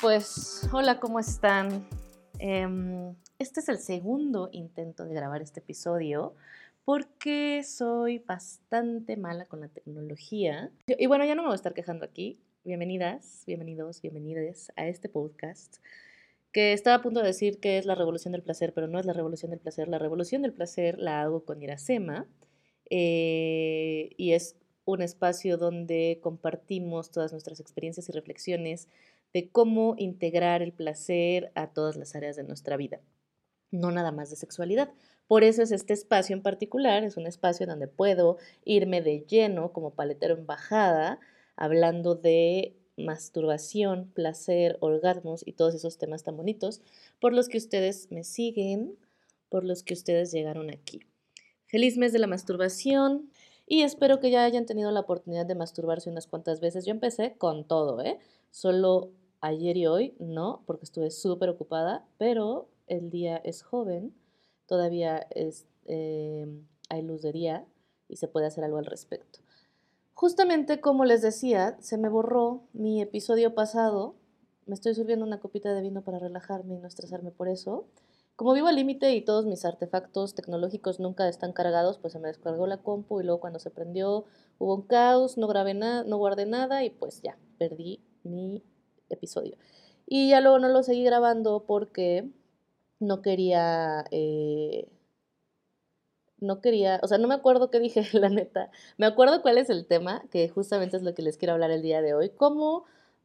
pues, 0.00 0.68
hola, 0.72 0.98
¿cómo 0.98 1.18
están? 1.18 1.86
Em, 2.38 3.14
este 3.38 3.60
es 3.60 3.68
el 3.68 3.78
segundo 3.78 4.48
intento 4.52 5.04
de 5.04 5.14
grabar 5.14 5.42
este 5.42 5.60
episodio 5.60 6.34
porque 6.84 7.62
soy 7.64 8.18
bastante 8.18 9.16
mala 9.16 9.46
con 9.46 9.60
la 9.60 9.68
tecnología. 9.68 10.70
Y 10.86 11.06
bueno, 11.06 11.24
ya 11.24 11.34
no 11.34 11.42
me 11.42 11.48
voy 11.48 11.54
a 11.54 11.56
estar 11.56 11.74
quejando 11.74 12.04
aquí. 12.04 12.38
Bienvenidas, 12.64 13.44
bienvenidos, 13.46 14.00
bienvenidas 14.00 14.72
a 14.76 14.86
este 14.86 15.08
podcast 15.08 15.76
que 16.52 16.72
estaba 16.72 16.96
a 16.96 17.02
punto 17.02 17.20
de 17.20 17.26
decir 17.26 17.58
que 17.58 17.78
es 17.78 17.84
la 17.84 17.94
revolución 17.94 18.32
del 18.32 18.42
placer, 18.42 18.72
pero 18.74 18.86
no 18.86 18.98
es 19.00 19.06
la 19.06 19.12
revolución 19.12 19.50
del 19.50 19.60
placer. 19.60 19.88
La 19.88 19.98
revolución 19.98 20.42
del 20.42 20.52
placer 20.52 20.98
la 20.98 21.22
hago 21.22 21.44
con 21.44 21.62
Iracema 21.62 22.26
eh, 22.90 24.10
y 24.16 24.32
es 24.32 24.56
un 24.84 25.02
espacio 25.02 25.56
donde 25.56 26.18
compartimos 26.22 27.10
todas 27.10 27.32
nuestras 27.32 27.58
experiencias 27.60 28.08
y 28.08 28.12
reflexiones 28.12 28.88
de 29.34 29.50
cómo 29.50 29.96
integrar 29.98 30.62
el 30.62 30.72
placer 30.72 31.52
a 31.54 31.66
todas 31.72 31.96
las 31.96 32.14
áreas 32.14 32.36
de 32.36 32.44
nuestra 32.44 32.76
vida, 32.76 33.00
no 33.70 33.90
nada 33.90 34.12
más 34.12 34.30
de 34.30 34.36
sexualidad. 34.36 34.92
Por 35.26 35.42
eso 35.42 35.62
es 35.62 35.72
este 35.72 35.92
espacio 35.92 36.36
en 36.36 36.42
particular, 36.42 37.02
es 37.02 37.16
un 37.16 37.26
espacio 37.26 37.66
donde 37.66 37.88
puedo 37.88 38.38
irme 38.64 39.02
de 39.02 39.26
lleno 39.26 39.72
como 39.72 39.94
paletero 39.94 40.34
en 40.34 40.46
bajada, 40.46 41.18
hablando 41.56 42.14
de 42.14 42.76
masturbación, 42.96 44.10
placer, 44.14 44.76
orgasmos 44.80 45.42
y 45.44 45.54
todos 45.54 45.74
esos 45.74 45.98
temas 45.98 46.22
tan 46.22 46.36
bonitos 46.36 46.80
por 47.20 47.32
los 47.32 47.48
que 47.48 47.58
ustedes 47.58 48.12
me 48.12 48.22
siguen, 48.22 48.96
por 49.48 49.64
los 49.64 49.82
que 49.82 49.94
ustedes 49.94 50.30
llegaron 50.30 50.70
aquí. 50.70 51.00
Feliz 51.66 51.96
mes 51.96 52.12
de 52.12 52.20
la 52.20 52.28
masturbación 52.28 53.30
y 53.66 53.82
espero 53.82 54.20
que 54.20 54.30
ya 54.30 54.44
hayan 54.44 54.66
tenido 54.66 54.92
la 54.92 55.00
oportunidad 55.00 55.46
de 55.46 55.56
masturbarse 55.56 56.10
unas 56.10 56.28
cuantas 56.28 56.60
veces. 56.60 56.84
Yo 56.84 56.92
empecé 56.92 57.34
con 57.36 57.66
todo, 57.66 58.00
¿eh? 58.00 58.18
Solo 58.50 59.10
ayer 59.44 59.76
y 59.76 59.86
hoy 59.86 60.14
no, 60.18 60.62
porque 60.66 60.84
estuve 60.84 61.10
súper 61.10 61.50
ocupada, 61.50 62.06
pero 62.18 62.68
el 62.86 63.10
día 63.10 63.36
es 63.36 63.62
joven, 63.62 64.14
todavía 64.66 65.26
es, 65.30 65.66
eh, 65.86 66.46
hay 66.88 67.02
luz 67.02 67.22
de 67.22 67.32
día 67.32 67.66
y 68.08 68.16
se 68.16 68.28
puede 68.28 68.46
hacer 68.46 68.64
algo 68.64 68.78
al 68.78 68.86
respecto. 68.86 69.40
Justamente 70.14 70.80
como 70.80 71.04
les 71.04 71.22
decía, 71.22 71.76
se 71.80 71.98
me 71.98 72.08
borró 72.08 72.62
mi 72.72 73.02
episodio 73.02 73.54
pasado. 73.54 74.14
Me 74.64 74.74
estoy 74.74 74.94
sirviendo 74.94 75.26
una 75.26 75.40
copita 75.40 75.74
de 75.74 75.82
vino 75.82 76.02
para 76.02 76.18
relajarme 76.18 76.74
y 76.74 76.78
no 76.78 76.86
estresarme 76.86 77.30
por 77.30 77.48
eso. 77.48 77.86
Como 78.36 78.54
vivo 78.54 78.68
al 78.68 78.76
límite 78.76 79.12
y 79.14 79.22
todos 79.22 79.44
mis 79.44 79.64
artefactos 79.64 80.34
tecnológicos 80.34 81.00
nunca 81.00 81.28
están 81.28 81.52
cargados, 81.52 81.98
pues 81.98 82.14
se 82.14 82.18
me 82.18 82.28
descargó 82.28 82.66
la 82.66 82.78
compu 82.78 83.20
y 83.20 83.24
luego 83.24 83.40
cuando 83.40 83.58
se 83.58 83.70
prendió 83.70 84.24
hubo 84.58 84.74
un 84.74 84.82
caos, 84.82 85.36
no 85.36 85.46
grabé 85.46 85.74
nada, 85.74 86.04
no 86.04 86.16
guardé 86.16 86.46
nada 86.46 86.82
y 86.84 86.90
pues 86.90 87.20
ya, 87.22 87.36
perdí 87.58 88.00
mi 88.22 88.62
episodio. 89.10 89.56
Y 90.06 90.30
ya 90.30 90.40
luego 90.40 90.58
no 90.58 90.68
lo 90.68 90.82
seguí 90.82 91.04
grabando 91.04 91.64
porque 91.66 92.28
no 93.00 93.22
quería 93.22 94.04
eh, 94.10 94.88
no 96.44 96.60
quería, 96.60 97.00
o 97.02 97.08
sea, 97.08 97.18
no 97.18 97.28
me 97.28 97.34
acuerdo 97.34 97.70
qué 97.70 97.80
dije, 97.80 98.06
la 98.18 98.28
neta. 98.28 98.70
Me 98.98 99.06
acuerdo 99.06 99.42
cuál 99.42 99.58
es 99.58 99.70
el 99.70 99.86
tema, 99.86 100.22
que 100.30 100.48
justamente 100.48 100.96
es 100.96 101.02
lo 101.02 101.14
que 101.14 101.22
les 101.22 101.36
quiero 101.36 101.54
hablar 101.54 101.70
el 101.70 101.82
día 101.82 102.02
de 102.02 102.14
hoy, 102.14 102.30
cómo 102.30 102.84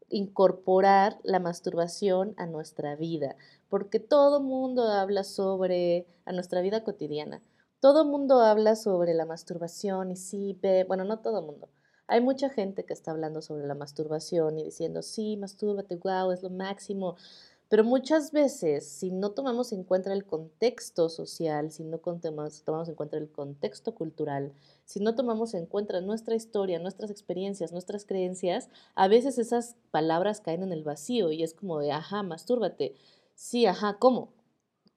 incorporar 0.10 1.20
la 1.24 1.40
masturbación 1.40 2.34
a 2.38 2.48
nuestra 2.48 2.96
vida, 2.96 3.36
porque 3.70 4.00
todo 4.00 4.42
mundo 4.42 4.84
habla 4.90 5.24
sobre, 5.24 6.08
a 6.26 6.32
nuestra 6.32 6.62
vida 6.62 6.84
cotidiana, 6.84 7.44
todo 7.80 8.06
mundo 8.06 8.42
habla 8.42 8.76
sobre 8.76 9.14
la 9.14 9.26
masturbación 9.26 10.12
y 10.12 10.16
sí, 10.16 10.58
bueno, 10.88 11.04
no 11.04 11.20
todo 11.20 11.42
mundo. 11.44 11.70
Hay 12.10 12.22
mucha 12.22 12.50
gente 12.50 12.86
que 12.86 12.94
está 12.94 13.12
hablando 13.12 13.44
sobre 13.44 13.68
la 13.68 13.76
masturbación 13.76 14.58
y 14.58 14.64
diciendo, 14.64 15.04
sí, 15.04 15.38
mastúrbate, 15.38 15.96
wow, 15.96 16.32
es 16.32 16.42
lo 16.42 16.50
máximo. 16.50 17.16
Pero 17.70 17.84
muchas 17.84 18.32
veces, 18.32 18.88
si 18.88 19.12
no 19.12 19.30
tomamos 19.30 19.72
en 19.74 19.84
cuenta 19.84 20.12
el 20.12 20.26
contexto 20.26 21.08
social, 21.08 21.72
si 21.72 21.84
no 21.84 22.00
tomamos, 22.00 22.90
en 22.90 22.96
cuenta 22.96 23.18
el 23.18 23.30
contexto 23.32 23.94
cultural, 23.94 24.54
si 24.86 25.00
no 25.02 25.14
tomamos 25.14 25.54
en 25.54 25.68
cuenta 25.68 26.02
nuestra 26.02 26.34
historia, 26.34 26.80
nuestras 26.80 27.12
experiencias, 27.12 27.72
nuestras 27.72 28.06
creencias, 28.06 28.70
a 28.96 29.08
veces 29.08 29.38
esas 29.38 29.76
palabras 29.92 30.42
caen 30.42 30.64
en 30.64 30.72
el 30.72 30.84
vacío 30.84 31.32
y 31.32 31.44
es 31.44 31.54
como 31.54 31.78
de, 31.78 31.92
ajá, 31.92 32.24
mastúrbate. 32.24 32.96
Sí, 33.36 33.68
ajá, 33.68 33.98
¿cómo? 34.00 34.34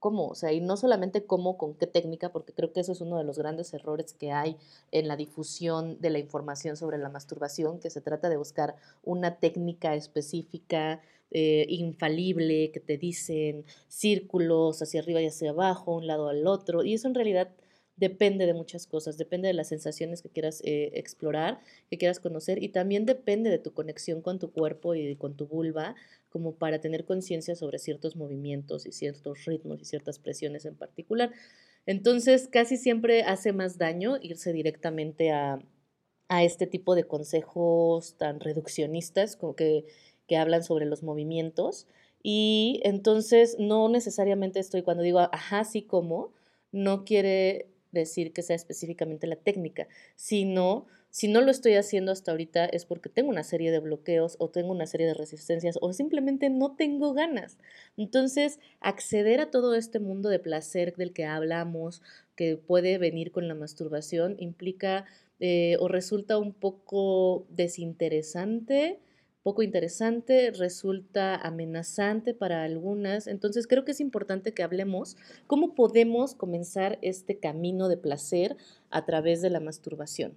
¿Cómo? 0.02 0.26
O 0.26 0.34
sea, 0.34 0.52
y 0.52 0.60
no 0.60 0.76
solamente 0.76 1.26
cómo, 1.26 1.56
con 1.56 1.74
qué 1.74 1.86
técnica, 1.86 2.32
porque 2.32 2.52
creo 2.52 2.72
que 2.72 2.80
eso 2.80 2.90
es 2.90 3.00
uno 3.00 3.18
de 3.18 3.22
los 3.22 3.38
grandes 3.38 3.72
errores 3.72 4.12
que 4.14 4.32
hay 4.32 4.56
en 4.90 5.06
la 5.06 5.14
difusión 5.14 6.00
de 6.00 6.10
la 6.10 6.18
información 6.18 6.76
sobre 6.76 6.98
la 6.98 7.08
masturbación, 7.08 7.78
que 7.78 7.88
se 7.88 8.00
trata 8.00 8.28
de 8.28 8.36
buscar 8.36 8.74
una 9.04 9.36
técnica 9.38 9.94
específica, 9.94 11.00
eh, 11.30 11.66
infalible, 11.68 12.72
que 12.72 12.80
te 12.80 12.98
dicen 12.98 13.64
círculos 13.86 14.82
hacia 14.82 15.02
arriba 15.02 15.20
y 15.22 15.28
hacia 15.28 15.50
abajo, 15.50 15.94
un 15.94 16.08
lado 16.08 16.28
al 16.28 16.48
otro, 16.48 16.82
y 16.82 16.94
eso 16.94 17.06
en 17.06 17.14
realidad 17.14 17.52
depende 17.97 18.47
de 18.47 18.54
muchas 18.54 18.86
cosas, 18.86 19.19
depende 19.19 19.48
de 19.48 19.54
las 19.54 19.69
sensaciones 19.69 20.22
que 20.22 20.28
quieras 20.28 20.60
eh, 20.64 20.91
explorar, 20.94 21.60
que 21.91 21.98
quieras 21.98 22.20
conocer, 22.20 22.62
y 22.62 22.69
también 22.69 23.06
depende 23.06 23.50
de 23.50 23.58
tu 23.58 23.72
conexión 23.72 24.22
con 24.22 24.38
tu 24.38 24.50
cuerpo 24.53 24.94
y 24.94 25.16
con 25.16 25.36
tu 25.36 25.47
vulva, 25.47 25.94
como 26.31 26.54
para 26.56 26.81
tener 26.81 27.04
conciencia 27.04 27.54
sobre 27.54 27.78
ciertos 27.78 28.16
movimientos 28.16 28.86
y 28.86 28.92
ciertos 28.92 29.44
ritmos 29.44 29.81
y 29.81 29.84
ciertas 29.84 30.19
presiones 30.19 30.64
en 30.64 30.76
particular. 30.76 31.31
Entonces, 31.86 32.48
casi 32.48 32.76
siempre 32.76 33.22
hace 33.22 33.52
más 33.52 33.76
daño 33.78 34.16
irse 34.20 34.52
directamente 34.52 35.31
a, 35.31 35.58
a 36.28 36.44
este 36.44 36.66
tipo 36.66 36.94
de 36.94 37.04
consejos 37.04 38.16
tan 38.16 38.41
reduccionistas, 38.41 39.36
como 39.36 39.54
que 39.56 39.84
que 40.26 40.36
hablan 40.36 40.64
sobre 40.64 40.86
los 40.86 41.02
movimientos. 41.02 41.86
Y 42.22 42.81
entonces 42.84 43.56
no 43.58 43.88
necesariamente 43.88 44.60
estoy, 44.60 44.82
cuando 44.82 45.02
digo, 45.02 45.20
ajá, 45.20 45.64
sí 45.64 45.82
como, 45.82 46.32
no 46.70 47.04
quiere 47.04 47.66
decir 47.92 48.32
que 48.32 48.42
sea 48.42 48.56
específicamente 48.56 49.26
la 49.26 49.36
técnica, 49.36 49.86
sino 50.16 50.86
si 51.12 51.28
no 51.28 51.42
lo 51.42 51.50
estoy 51.50 51.75
haciendo 51.75 52.10
hasta 52.10 52.30
ahorita 52.30 52.64
es 52.64 52.86
porque 52.86 53.10
tengo 53.10 53.28
una 53.28 53.44
serie 53.44 53.70
de 53.70 53.80
bloqueos 53.80 54.36
o 54.38 54.48
tengo 54.48 54.72
una 54.72 54.86
serie 54.86 55.06
de 55.06 55.12
resistencias 55.12 55.78
o 55.82 55.92
simplemente 55.92 56.48
no 56.48 56.75
tengo 56.75 57.12
ganas. 57.12 57.58
Entonces, 57.98 58.58
acceder 58.81 59.41
a 59.41 59.50
todo 59.50 59.75
este 59.75 60.00
mundo 60.00 60.31
de 60.31 60.38
placer 60.38 60.97
del 60.97 61.12
que 61.12 61.26
hablamos, 61.26 62.00
que 62.34 62.56
puede 62.56 62.97
venir 62.97 63.31
con 63.31 63.47
la 63.47 63.54
masturbación, 63.54 64.36
implica 64.38 65.04
eh, 65.38 65.76
o 65.81 65.88
resulta 65.88 66.38
un 66.38 66.54
poco 66.54 67.47
desinteresante, 67.50 68.98
poco 69.42 69.62
interesante, 69.62 70.53
resulta 70.53 71.34
amenazante 71.36 72.34
para 72.34 72.62
algunas. 72.62 73.26
Entonces 73.26 73.66
creo 73.66 73.84
que 73.84 73.92
es 73.92 74.00
importante 74.00 74.54
que 74.54 74.62
hablemos 74.62 75.16
cómo 75.47 75.75
podemos 75.75 76.34
comenzar 76.34 76.98
este 77.03 77.38
camino 77.38 77.88
de 77.88 77.97
placer 77.97 78.56
a 78.91 79.04
través 79.04 79.42
de 79.42 79.50
la 79.50 79.60
masturbación. 79.60 80.34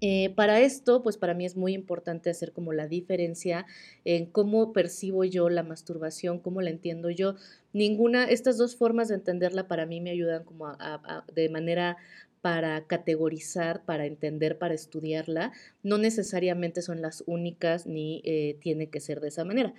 Eh, 0.00 0.34
para 0.34 0.60
esto, 0.60 1.02
pues 1.02 1.16
para 1.16 1.32
mí 1.32 1.46
es 1.46 1.56
muy 1.56 1.72
importante 1.72 2.28
hacer 2.28 2.52
como 2.52 2.74
la 2.74 2.88
diferencia 2.88 3.64
en 4.04 4.26
cómo 4.26 4.72
percibo 4.72 5.24
yo 5.24 5.48
la 5.48 5.62
masturbación, 5.62 6.40
cómo 6.40 6.60
la 6.60 6.70
entiendo 6.70 7.08
yo. 7.08 7.36
Ninguna, 7.72 8.24
estas 8.24 8.58
dos 8.58 8.76
formas 8.76 9.08
de 9.08 9.14
entenderla 9.14 9.66
para 9.66 9.86
mí 9.86 10.02
me 10.02 10.10
ayudan 10.10 10.44
como 10.44 10.76
de 11.34 11.48
manera 11.48 11.96
para 12.44 12.86
categorizar, 12.86 13.86
para 13.86 14.04
entender, 14.04 14.58
para 14.58 14.74
estudiarla, 14.74 15.52
no 15.82 15.96
necesariamente 15.96 16.82
son 16.82 17.00
las 17.00 17.24
únicas 17.26 17.86
ni 17.86 18.20
eh, 18.26 18.58
tiene 18.60 18.90
que 18.90 19.00
ser 19.00 19.22
de 19.22 19.28
esa 19.28 19.46
manera. 19.46 19.72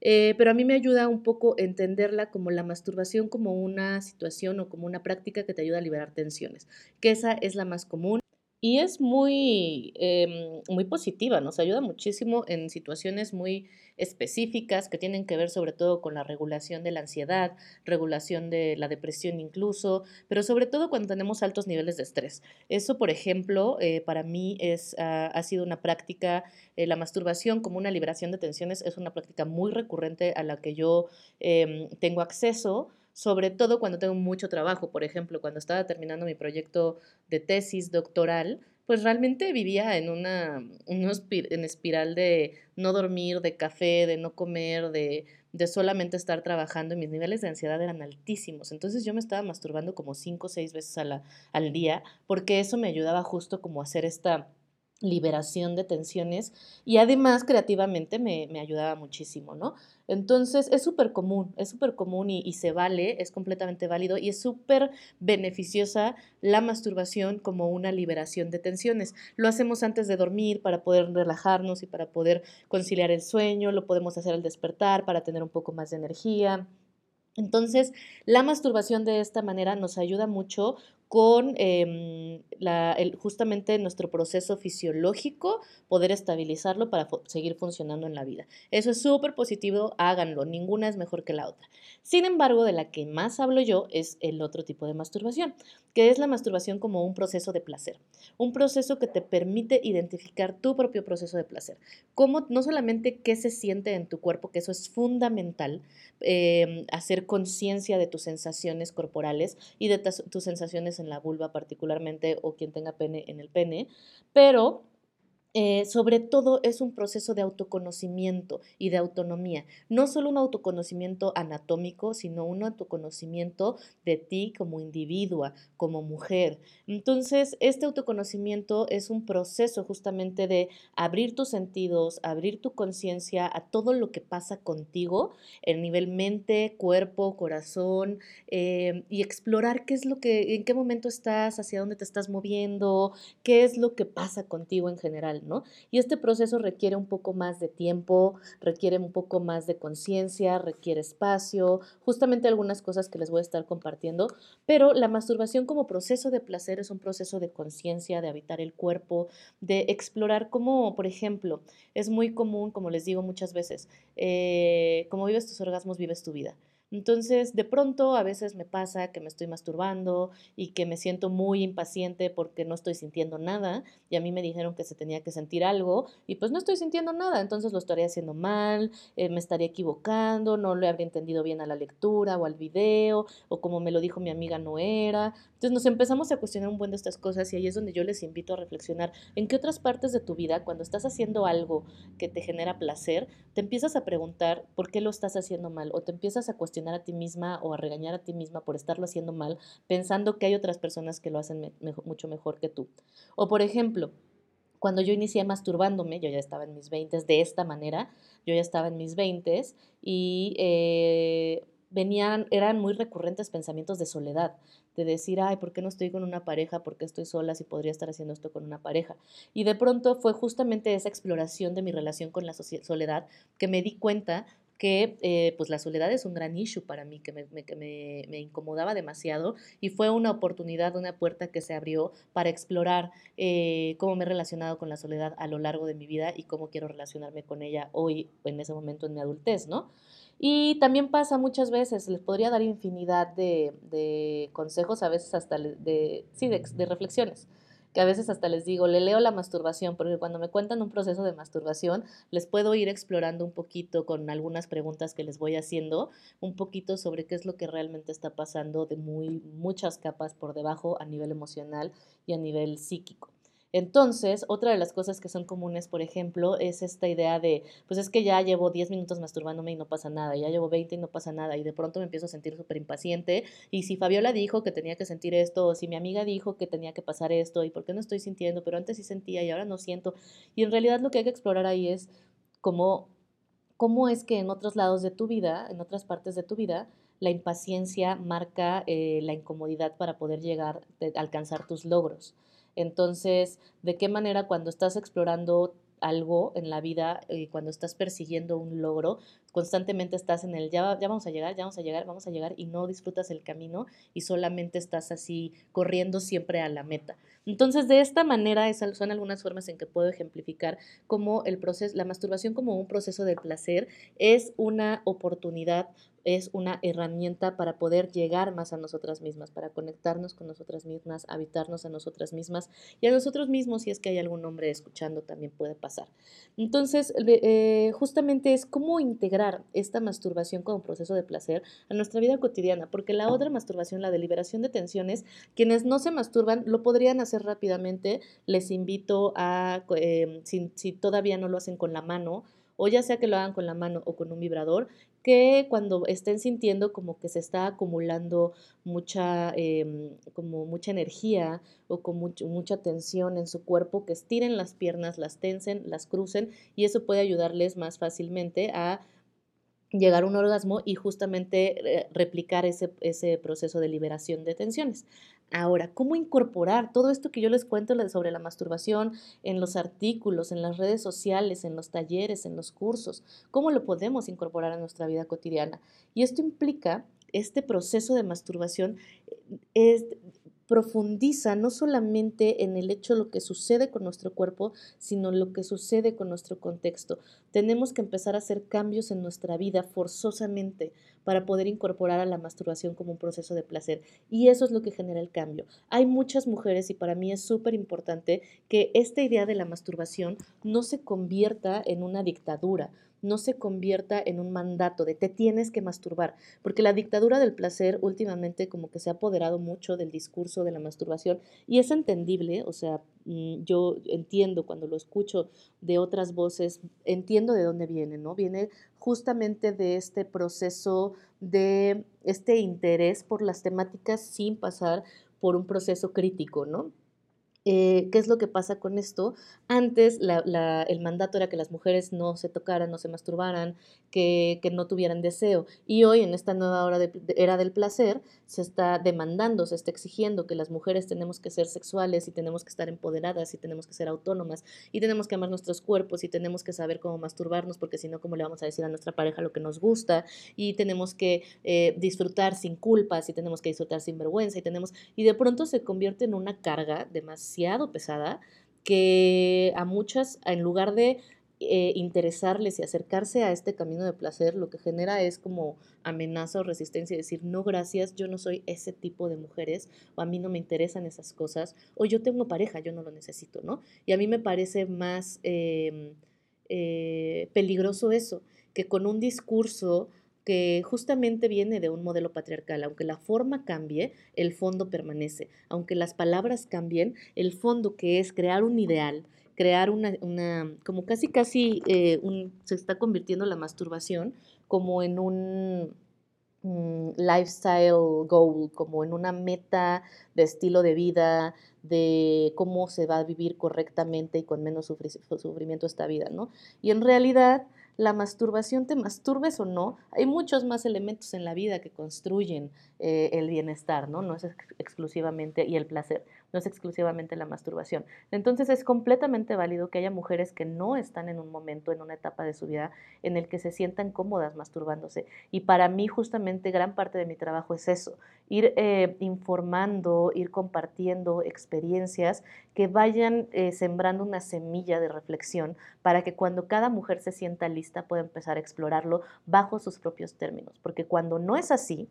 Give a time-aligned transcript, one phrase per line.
[0.00, 4.60] Eh, pero a mí me ayuda un poco entenderla como la masturbación como una situación
[4.60, 6.68] o como una práctica que te ayuda a liberar tensiones,
[7.00, 8.21] que esa es la más común
[8.64, 15.26] y es muy, em, muy positiva, nos ayuda muchísimo en situaciones muy específicas que tienen
[15.26, 20.04] que ver sobre todo con la regulación de la ansiedad, regulación de la depresión incluso,
[20.28, 22.40] pero sobre todo cuando tenemos altos niveles de estrés.
[22.68, 26.44] Eso, por ejemplo, eh, para mí es, ha sido una práctica,
[26.76, 30.58] eh, la masturbación como una liberación de tensiones es una práctica muy recurrente a la
[30.58, 31.08] que yo
[31.40, 34.90] em, tengo acceso sobre todo cuando tengo mucho trabajo.
[34.90, 36.98] Por ejemplo, cuando estaba terminando mi proyecto
[37.28, 44.06] de tesis doctoral, pues realmente vivía en una, en espiral de no dormir, de café,
[44.06, 48.72] de no comer, de, de solamente estar trabajando y mis niveles de ansiedad eran altísimos.
[48.72, 50.98] Entonces yo me estaba masturbando como cinco o seis veces
[51.52, 54.48] al día porque eso me ayudaba justo como a hacer esta
[55.02, 56.52] liberación de tensiones
[56.84, 59.74] y además creativamente me, ayudaba muchísimo, ¿no?
[60.08, 64.40] Entonces es súper común, es súper común y, se vale, es completamente válido y es
[64.40, 64.90] súper
[65.20, 69.14] beneficiosa la masturbación como una liberación de tensiones.
[69.36, 73.86] Lo hacemos antes de dormir para poder relajarnos y para poder conciliar el sueño, lo
[73.86, 76.68] podemos hacer al despertar para tener un poco más de energía.
[77.34, 77.92] Entonces,
[78.26, 80.76] la masturbación de esta manera nos ayuda mucho
[81.12, 82.40] con em,
[83.18, 88.46] justamente nuestro proceso fisiológico, poder estabilizarlo para seguir funcionando en la vida.
[88.70, 91.68] Eso es súper positivo, háganlo, ninguna es mejor que la otra.
[92.00, 95.54] Sin embargo, de la que más hablo yo es el otro tipo de masturbación,
[95.92, 97.98] que es la masturbación como un proceso de placer,
[98.38, 101.76] un proceso que te permite identificar tu propio proceso de placer,
[102.14, 105.82] cómo no solamente qué se siente en tu cuerpo, que eso es fundamental,
[106.20, 112.38] em, hacer conciencia de tus sensaciones corporales y de tus sensaciones en la vulva particularmente
[112.42, 113.88] o quien tenga pene en el pene,
[114.32, 114.84] pero
[115.54, 119.66] eh, sobre todo es un proceso de autoconocimiento y de autonomía.
[119.88, 126.58] No solo un autoconocimiento anatómico, sino un autoconocimiento de ti como individua, como mujer.
[126.86, 133.66] Entonces, este autoconocimiento es un proceso justamente de abrir tus sentidos, abrir tu conciencia a
[133.66, 135.32] todo lo que pasa contigo,
[135.62, 141.08] en nivel mente, cuerpo, corazón, eh, y explorar qué es lo que, en qué momento
[141.08, 143.12] estás, hacia dónde te estás moviendo,
[143.42, 145.41] qué es lo que pasa contigo en general.
[145.90, 150.58] Y este proceso requiere un poco más de tiempo, requiere un poco más de conciencia,
[150.58, 154.28] requiere espacio, justamente algunas cosas que les voy a estar compartiendo,
[154.66, 158.72] pero la masturbación como proceso de placer es un proceso de conciencia, de habitar el
[158.72, 159.28] cuerpo,
[159.60, 161.60] de explorar cómo, por ejemplo,
[161.94, 166.32] es muy común, como les digo muchas veces, eh, como vives tus orgasmos, vives tu
[166.32, 166.56] vida.
[166.92, 171.30] Entonces, de pronto a veces me pasa que me estoy masturbando y que me siento
[171.30, 175.22] muy impaciente porque no estoy sintiendo nada y a mí me dijeron que se tenía
[175.22, 179.30] que sentir algo y pues no estoy sintiendo nada, entonces lo estaría haciendo mal, eh,
[179.30, 183.60] me estaría equivocando, no lo habría entendido bien a la lectura o al video o
[183.62, 185.34] como me lo dijo mi amiga no era.
[185.54, 188.04] Entonces nos empezamos a cuestionar un buen de estas cosas y ahí es donde yo
[188.04, 191.84] les invito a reflexionar en qué otras partes de tu vida, cuando estás haciendo algo
[192.18, 196.02] que te genera placer, te empiezas a preguntar por qué lo estás haciendo mal o
[196.02, 199.04] te empiezas a cuestionar a ti misma o a regañar a ti misma por estarlo
[199.04, 201.72] haciendo mal, pensando que hay otras personas que lo hacen
[202.04, 202.88] mucho mejor que tú.
[203.36, 204.10] O por ejemplo,
[204.82, 208.10] cuando yo inicié masturbándome, yo ya estaba en mis 20 de esta manera,
[208.44, 209.62] yo ya estaba en mis 20
[210.02, 214.56] y eh, venían, eran muy recurrentes pensamientos de soledad,
[214.96, 216.82] de decir, ay, ¿por qué no estoy con una pareja?
[216.82, 219.14] ¿Por qué estoy sola si podría estar haciendo esto con una pareja?
[219.54, 223.26] Y de pronto fue justamente esa exploración de mi relación con la soledad
[223.58, 224.46] que me di cuenta
[224.82, 228.94] que eh, pues la soledad es un gran issue para mí, que me, me, incomodaba
[228.94, 234.24] demasiado y fue una oportunidad, una puerta que se abrió para explorar eh, cómo me
[234.24, 237.44] he relacionado con la soledad a lo largo de mi vida y cómo quiero relacionarme
[237.44, 239.88] con ella hoy, en ese momento en mi adultez, ¿no?
[240.40, 246.24] Y también pasa muchas veces, les podría dar infinidad de, consejos, a veces hasta de,
[246.32, 247.46] sí, de reflexiones
[247.92, 250.90] que a veces hasta les digo, le leo la masturbación, porque cuando me cuentan un
[250.90, 255.56] proceso de masturbación, les puedo ir explorando un poquito con algunas preguntas que les voy
[255.56, 260.34] haciendo, un poquito sobre qué es lo que realmente está pasando de muy muchas capas
[260.34, 261.92] por debajo a nivel emocional
[262.26, 263.28] y a nivel psíquico.
[263.72, 267.98] Entonces, otra de las cosas que son comunes, por ejemplo, es esta idea de, pues
[267.98, 270.98] es que ya llevo 10 minutos masturbándome y no pasa nada, ya llevo 20 y
[270.98, 274.32] no pasa nada, y de pronto me empiezo a sentir súper impaciente, y si Fabiola
[274.34, 277.32] dijo que tenía que sentir esto, o si mi amiga dijo que tenía que pasar
[277.32, 280.14] esto, y por qué no estoy sintiendo, pero antes sí sentía y ahora no siento,
[280.54, 282.10] y en realidad lo que hay que explorar ahí es
[282.60, 283.08] cómo,
[283.78, 286.90] cómo es que en otros lados de tu vida, en otras partes de tu vida,
[287.22, 292.34] la impaciencia marca eh, la incomodidad para poder llegar, a alcanzar tus logros.
[292.74, 298.58] Entonces, ¿de qué manera cuando estás explorando algo en la vida, eh, cuando estás persiguiendo
[298.58, 299.20] un logro,
[299.52, 302.30] constantemente estás en el ya, ya vamos a llegar, ya vamos a llegar, vamos a
[302.32, 307.16] llegar y no disfrutas el camino y solamente estás así corriendo siempre a la meta.
[307.46, 310.76] Entonces, de esta manera son algunas formas en que puedo ejemplificar
[311.06, 313.86] cómo el proceso, la masturbación como un proceso de placer
[314.18, 315.88] es una oportunidad
[316.24, 321.26] es una herramienta para poder llegar más a nosotras mismas, para conectarnos con nosotras mismas,
[321.28, 325.22] habitarnos a nosotras mismas y a nosotros mismos, si es que hay algún hombre escuchando,
[325.22, 326.08] también puede pasar.
[326.56, 332.38] Entonces, eh, justamente es cómo integrar esta masturbación como proceso de placer a nuestra vida
[332.38, 335.24] cotidiana, porque la otra masturbación, la de liberación de tensiones,
[335.54, 341.48] quienes no se masturban lo podrían hacer rápidamente, les invito a, eh, si todavía no
[341.48, 342.44] lo hacen con la mano,
[342.76, 344.88] o ya sea que lo hagan con la mano o con un vibrador,
[345.22, 348.52] que cuando estén sintiendo como que se está acumulando
[348.84, 354.74] mucha, em, como mucha energía o con mucha tensión en su cuerpo, que estiren las
[354.74, 359.00] piernas, las tensen, las crucen y eso puede ayudarles más fácilmente a
[359.92, 365.04] llegar a un orgasmo y justamente eh, replicar ese, ese, proceso de liberación de tensiones.
[365.52, 370.50] Ahora, ¿cómo incorporar todo esto que yo les cuento sobre la masturbación en los artículos,
[370.50, 373.22] en las redes sociales, en los talleres, en los cursos?
[373.50, 375.80] ¿Cómo lo podemos incorporar a nuestra vida cotidiana?
[376.14, 380.04] Y esto implica, este proceso de masturbación eh, es
[380.72, 385.52] profundiza no solamente en el hecho de lo que sucede con nuestro cuerpo, sino lo
[385.52, 387.18] que sucede con nuestro contexto.
[387.50, 390.90] Tenemos que empezar a hacer cambios en nuestra vida forzosamente
[391.24, 394.00] para poder incorporar a la masturbación como un proceso de placer.
[394.30, 395.66] Y eso es lo que genera el cambio.
[395.90, 400.38] Hay muchas mujeres y para mí es súper importante que esta idea de la masturbación
[400.64, 402.90] no se convierta en una dictadura
[403.22, 407.54] no se convierta en un mandato de te tienes que masturbar, porque la dictadura del
[407.54, 411.90] placer últimamente como que se ha apoderado mucho del discurso de la masturbación y es
[411.90, 415.48] entendible, o sea, mm, yo entiendo cuando lo escucho
[415.80, 418.34] de otras voces, entiendo de dónde viene, ¿no?
[418.34, 425.02] Viene justamente de este proceso de este interés por las temáticas sin pasar
[425.40, 426.92] por un proceso crítico, ¿no?
[427.64, 429.34] Eh, ¿Qué es lo que pasa con esto?
[429.68, 433.76] Antes el mandato era que las mujeres no se tocaran, no se masturbaran,
[434.10, 435.66] que, no tuvieran deseo.
[435.86, 439.90] Y hoy, en esta nueva hora de, era del placer, se está demandando, se está
[439.90, 443.86] exigiendo que las mujeres tenemos que ser sexuales y tenemos que estar empoderadas y tenemos
[443.86, 447.78] que ser autónomas y tenemos que amar nuestros cuerpos y tenemos que saber cómo masturbarnos
[447.78, 450.24] porque si no, ¿cómo le vamos a decir a nuestra pareja lo que nos gusta?
[450.56, 454.92] Y tenemos que eh, disfrutar sin culpas y tenemos que disfrutar sin vergüenza y tenemos...
[455.16, 457.08] Y de pronto se convierte en una carga
[457.52, 458.40] demasiado pesada
[458.84, 461.18] que a muchas, en lugar de
[461.60, 466.58] eh, interesarles y acercarse a este camino de placer, lo que genera es como amenaza
[466.58, 470.40] o resistencia, decir, no, gracias, yo no soy ese tipo de mujeres, o a mí
[470.40, 473.80] no me interesan esas cosas, o yo tengo pareja, yo no lo necesito, ¿no?
[474.06, 476.14] Y a mí me parece más em,
[476.68, 478.42] eh, peligroso eso,
[478.74, 480.08] que con un discurso
[480.44, 482.84] que justamente viene de un modelo patriarcal.
[482.84, 485.48] Aunque la forma cambie, el fondo permanece.
[485.68, 489.24] Aunque las palabras cambien, el fondo que es crear un ideal,
[489.56, 494.34] crear una, una como casi casi eh, un, se está convirtiendo la masturbación
[494.66, 495.94] como en un
[496.62, 500.02] mm, lifestyle goal, como en una meta
[500.34, 505.86] de estilo de vida, de cómo se va a vivir correctamente y con menos sufrimiento
[505.86, 506.50] esta vida, ¿no?
[506.80, 507.66] Y en realidad
[507.96, 512.70] la masturbación, te masturbes o no, hay muchos más elementos en la vida que construyen
[512.98, 514.22] eh, el bienestar, ¿no?
[514.22, 514.44] No es
[514.78, 518.04] exclusivamente, y el placer, no es exclusivamente la masturbación.
[518.30, 522.14] Entonces es completamente válido que haya mujeres que no están en un momento, en una
[522.14, 522.90] etapa de su vida,
[523.22, 525.26] en el que se sientan cómodas masturbándose.
[525.50, 528.18] Y para mí justamente gran parte de mi trabajo es eso,
[528.48, 532.44] ir eh, informando, ir compartiendo experiencias
[532.74, 537.68] que vayan eh, sembrando una semilla de reflexión para que cuando cada mujer se sienta
[537.68, 540.78] lista pueda empezar a explorarlo bajo sus propios términos.
[540.82, 542.08] Porque cuando no es así,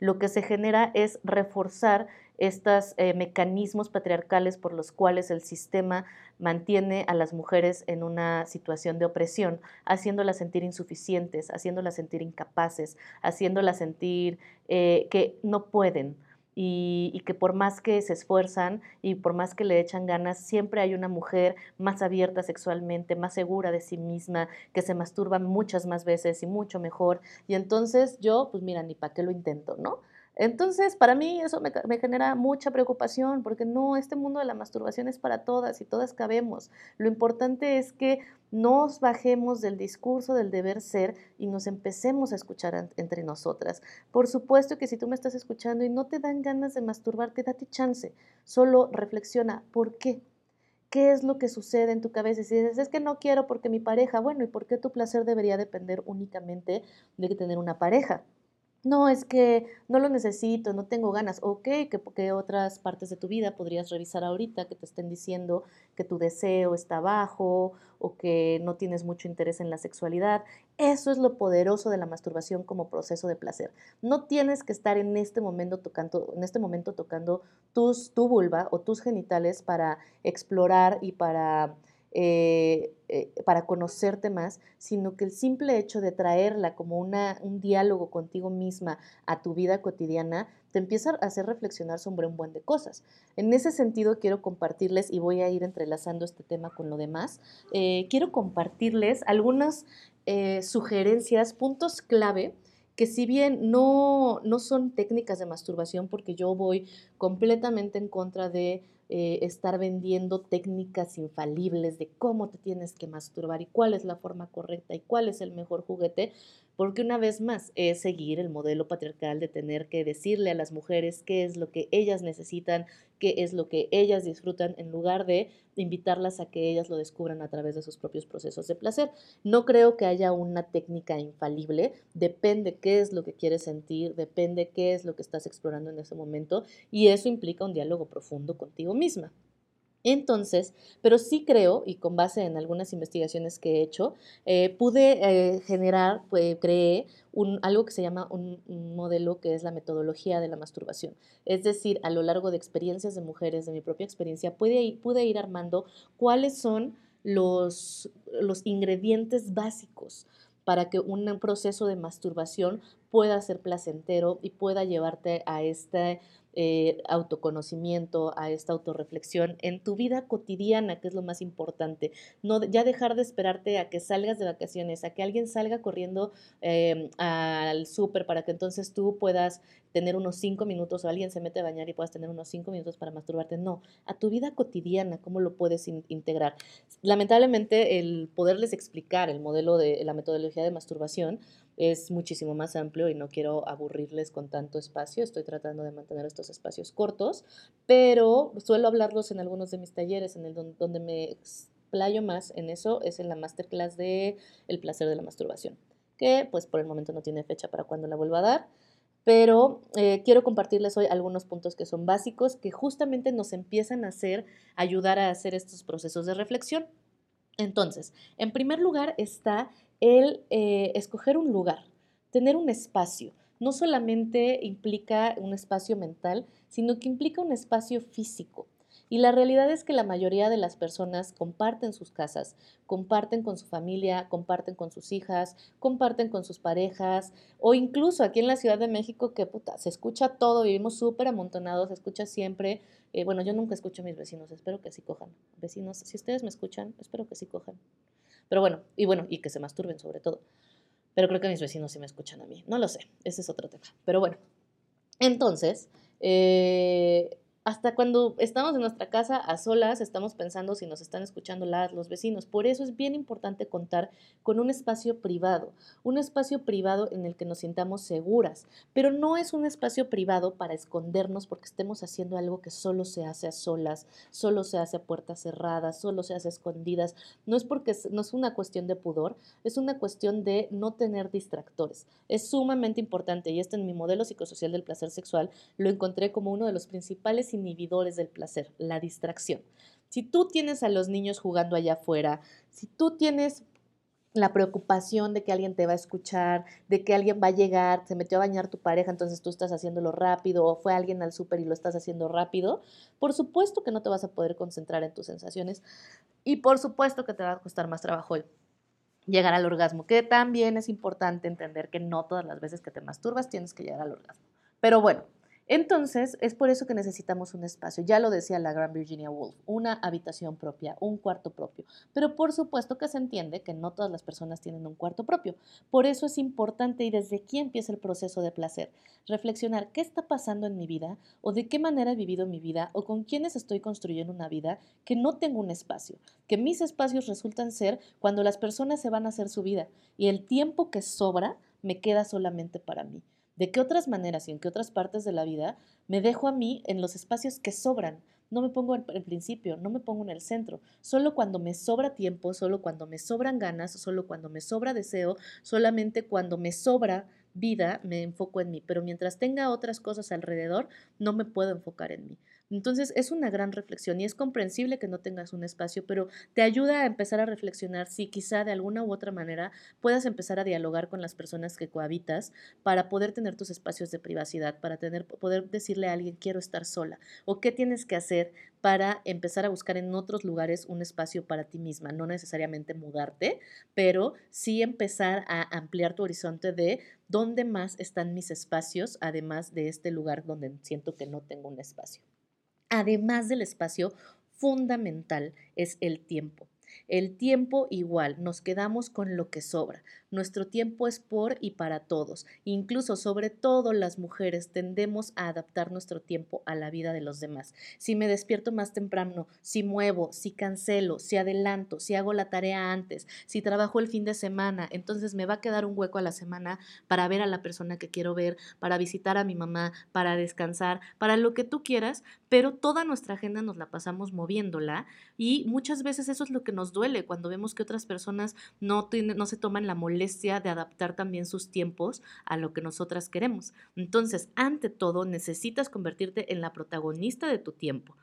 [0.00, 2.08] lo que se genera es reforzar
[2.38, 6.04] estos eh, mecanismos patriarcales por los cuales el sistema
[6.38, 12.96] mantiene a las mujeres en una situación de opresión, haciéndolas sentir insuficientes, haciéndolas sentir incapaces,
[13.22, 14.38] haciéndolas sentir
[14.68, 16.16] eh, que no pueden.
[16.56, 20.38] Y, y, que por más que se esfuerzan y por más que le echan ganas,
[20.38, 25.40] siempre hay una mujer más abierta sexualmente, más segura de sí misma, que se masturba
[25.40, 27.20] muchas más veces y mucho mejor.
[27.48, 29.98] Y entonces yo, pues mira, ni para qué lo intento, ¿no?
[30.36, 35.06] Entonces, para mí eso me, genera mucha preocupación porque no, este mundo de la masturbación
[35.06, 36.70] es para todas y todas cabemos.
[36.98, 38.18] Lo importante es que
[38.50, 43.80] nos bajemos del discurso del deber ser y nos empecemos a escuchar entre nosotras.
[44.10, 47.44] Por supuesto que si tú me estás escuchando y no te dan ganas de masturbarte,
[47.44, 48.12] date chance.
[48.42, 50.20] Solo reflexiona, ¿por qué?
[50.90, 52.42] ¿Qué es lo que sucede en tu cabeza?
[52.44, 55.24] Si dices, es que no quiero porque mi pareja, bueno, ¿y por qué tu placer
[55.24, 56.82] debería depender únicamente
[57.16, 58.22] de tener una pareja?
[58.84, 61.38] No, es que no lo necesito, no tengo ganas.
[61.42, 65.64] Ok, que, porque otras partes de tu vida podrías revisar ahorita que te estén diciendo
[65.96, 70.44] que tu deseo está bajo o que no tienes mucho interés en la sexualidad.
[70.76, 73.72] Eso es lo poderoso de la masturbación como proceso de placer.
[74.02, 78.68] No tienes que estar en este momento tocando, en este momento tocando tus, tu vulva
[78.70, 81.74] o tus genitales para explorar y para
[82.14, 88.08] eh, eh, para conocerte más, sino que el simple hecho de traerla como un diálogo
[88.08, 92.60] contigo misma a tu vida cotidiana te empieza a hacer reflexionar sobre un buen de
[92.60, 93.02] cosas.
[93.36, 97.40] En ese sentido quiero compartirles, y voy a ir entrelazando este tema con lo demás,
[97.72, 99.84] eh, quiero compartirles algunos
[100.26, 102.54] eh, sugerencias, puntos clave
[102.96, 108.48] que si bien no, no son técnicas de masturbación, porque yo voy completamente en contra
[108.48, 114.04] de eh, estar vendiendo técnicas infalibles de cómo te tienes que masturbar y cuál es
[114.04, 116.32] la forma correcta y cuál es el mejor juguete,
[116.76, 120.72] porque una vez más es seguir el modelo patriarcal de tener que decirle a las
[120.72, 122.86] mujeres qué es lo que ellas necesitan,
[123.18, 127.42] qué es lo que ellas disfrutan, en lugar de invitarlas a que ellas lo descubran
[127.42, 129.10] a través de sus propios procesos de placer.
[129.42, 134.70] No creo que haya una técnica infalible, depende qué es lo que quieres sentir, depende
[134.70, 138.56] qué es lo que estás explorando en ese momento y eso implica un diálogo profundo
[138.56, 139.32] contigo misma.
[140.04, 145.18] Entonces, pero sí creo, y con base en algunas investigaciones que he hecho, eh, pude
[145.22, 147.06] eh, generar, pues, creé
[147.62, 148.62] algo que se llama un,
[148.94, 151.14] modelo que es la metodología de la masturbación.
[151.46, 155.38] Es decir, a lo largo de experiencias de mujeres, de mi propia experiencia, pude ir,
[155.38, 155.86] armando
[156.18, 158.10] cuáles son los
[158.64, 160.26] ingredientes básicos
[160.64, 162.80] para que un proceso de masturbación
[163.14, 166.20] pueda ser placentero y pueda llevarte a este
[166.56, 172.10] eh, autoconocimiento, a esta autorreflexión en tu vida cotidiana, que es lo más importante.
[172.42, 176.32] No, ya dejar de esperarte a que salgas de vacaciones, a que alguien salga corriendo
[176.60, 179.60] em, al súper para que entonces tú puedas
[179.92, 182.72] tener unos cinco minutos o alguien se mete a bañar y puedas tener unos cinco
[182.72, 183.58] minutos para masturbarte.
[183.58, 186.56] No, a tu vida cotidiana, ¿cómo lo puedes integrar?
[187.00, 191.38] Lamentablemente, el poderles explicar el modelo de la metodología de masturbación,
[191.76, 195.24] es muchísimo más amplio y no quiero aburrirles con tanto espacio.
[195.24, 197.44] Estoy tratando de mantener estos espacios cortos,
[197.86, 202.70] pero suelo hablarlos en algunos de mis talleres, en el donde, me explayo más en
[202.70, 204.36] eso, es en la masterclass de
[204.68, 205.76] El placer de la masturbación,
[206.16, 208.68] que pues por el momento no tiene fecha para cuando la vuelva a dar.
[209.24, 214.08] Pero eh, quiero compartirles hoy algunos puntos que son básicos, que justamente nos empiezan a
[214.08, 214.44] hacer,
[214.76, 216.86] ayudar a hacer estos procesos de reflexión.
[217.56, 219.70] Entonces, en primer lugar está
[220.04, 221.86] el eh, escoger un lugar,
[222.30, 223.32] tener un espacio.
[223.58, 228.66] No solamente implica un espacio mental, sino que implica un espacio físico.
[229.08, 232.54] Y la realidad es que la mayoría de las personas comparten sus casas,
[232.86, 238.40] comparten con su familia, comparten con sus hijas, comparten con sus parejas, o incluso aquí
[238.40, 239.48] en la Ciudad de México, que
[239.78, 242.82] se escucha todo, vivimos súper amontonados, se escucha siempre.
[243.14, 245.30] Eh, bueno, yo nunca escucho a mis vecinos, espero que sí cojan.
[245.56, 247.78] Vecinos, si ustedes me escuchan, espero que sí cojan.
[248.48, 250.40] Pero bueno, y bueno, y que se masturben sobre todo.
[251.14, 252.64] Pero creo que mis vecinos sí me escuchan a mí.
[252.66, 253.84] No lo sé, ese es otro tema.
[254.04, 254.36] Pero bueno,
[255.18, 255.88] entonces,
[256.20, 261.64] eh, hasta cuando estamos en nuestra casa a solas, estamos pensando si nos están escuchando
[261.64, 262.44] las, los vecinos.
[262.44, 264.10] Por eso es bien importante contar
[264.42, 265.72] con un espacio privado,
[266.02, 270.56] un espacio privado en el que nos sintamos seguras, pero no es un espacio privado
[270.56, 274.98] para escondernos porque estemos haciendo algo que solo se hace a solas, solo se hace
[274.98, 277.16] a puertas cerradas, solo se hace a escondidas.
[277.46, 281.30] No es porque no es una cuestión de pudor, es una cuestión de no tener
[281.30, 282.06] distractores.
[282.28, 285.48] Es sumamente importante y esto en mi modelo psicosocial del placer sexual
[285.78, 289.62] lo encontré como uno de los principales inhibidores del placer, la distracción.
[290.08, 292.40] Si tú tienes a los niños jugando allá afuera,
[292.70, 293.64] si tú tienes
[294.34, 298.02] la preocupación de que alguien te va a escuchar, de que alguien va a llegar,
[298.06, 301.32] se metió a bañar tu pareja, entonces tú estás haciéndolo rápido, o fue alguien al
[301.32, 302.82] súper y lo estás haciendo rápido,
[303.20, 305.84] por supuesto que no te vas a poder concentrar en tus sensaciones
[306.42, 308.34] y por supuesto que te va a costar más trabajo
[309.24, 313.00] llegar al orgasmo, que también es importante entender que no todas las veces que te
[313.00, 314.44] masturbas tienes que llegar al orgasmo.
[314.80, 315.22] Pero bueno,
[315.66, 318.04] entonces, es por eso que necesitamos un espacio.
[318.04, 321.86] Ya lo decía la gran Virginia Woolf, una habitación propia, un cuarto propio.
[322.12, 325.54] Pero por supuesto que se entiende que no todas las personas tienen un cuarto propio.
[325.90, 328.90] Por eso es importante y desde aquí empieza el proceso de placer.
[329.26, 332.90] Reflexionar qué está pasando en mi vida o de qué manera he vivido mi vida
[332.92, 336.18] o con quiénes estoy construyendo una vida que no tengo un espacio.
[336.46, 340.28] Que mis espacios resultan ser cuando las personas se van a hacer su vida y
[340.28, 343.22] el tiempo que sobra me queda solamente para mí
[343.56, 346.52] de qué otras maneras y en qué otras partes de la vida me dejo a
[346.52, 348.20] mí en los espacios que sobran.
[348.50, 350.80] No me pongo en el principio, no me pongo en el centro.
[351.00, 355.36] Solo cuando me sobra tiempo, solo cuando me sobran ganas, solo cuando me sobra deseo,
[355.62, 358.82] solamente cuando me sobra vida me enfoco en mí.
[358.86, 360.88] Pero mientras tenga otras cosas alrededor,
[361.18, 362.38] no me puedo enfocar en mí.
[362.70, 366.62] Entonces es una gran reflexión y es comprensible que no tengas un espacio, pero te
[366.62, 370.64] ayuda a empezar a reflexionar si quizá de alguna u otra manera puedas empezar a
[370.64, 375.26] dialogar con las personas que cohabitas para poder tener tus espacios de privacidad, para tener,
[375.26, 379.70] poder decirle a alguien quiero estar sola o qué tienes que hacer para empezar a
[379.70, 383.60] buscar en otros lugares un espacio para ti misma, no necesariamente mudarte,
[383.94, 389.88] pero sí empezar a ampliar tu horizonte de dónde más están mis espacios, además de
[389.88, 392.22] este lugar donde siento que no tengo un espacio.
[392.94, 394.12] Además del espacio,
[394.52, 396.68] fundamental es el tiempo.
[397.08, 400.04] El tiempo igual, nos quedamos con lo que sobra.
[400.34, 402.44] Nuestro tiempo es por y para todos.
[402.64, 407.38] Incluso, sobre todo las mujeres, tendemos a adaptar nuestro tiempo a la vida de los
[407.38, 407.72] demás.
[407.98, 412.90] Si me despierto más temprano, si muevo, si cancelo, si adelanto, si hago la tarea
[412.90, 416.22] antes, si trabajo el fin de semana, entonces me va a quedar un hueco a
[416.22, 419.92] la semana para ver a la persona que quiero ver, para visitar a mi mamá,
[420.10, 425.06] para descansar, para lo que tú quieras, pero toda nuestra agenda nos la pasamos moviéndola
[425.36, 429.08] y muchas veces eso es lo que nos duele cuando vemos que otras personas no,
[429.36, 430.23] no se toman la molestia
[430.60, 433.72] de adaptar también sus tiempos a lo que nosotras queremos.
[433.96, 438.16] Entonces, ante todo, necesitas convertirte en la protagonista de tu tiempo.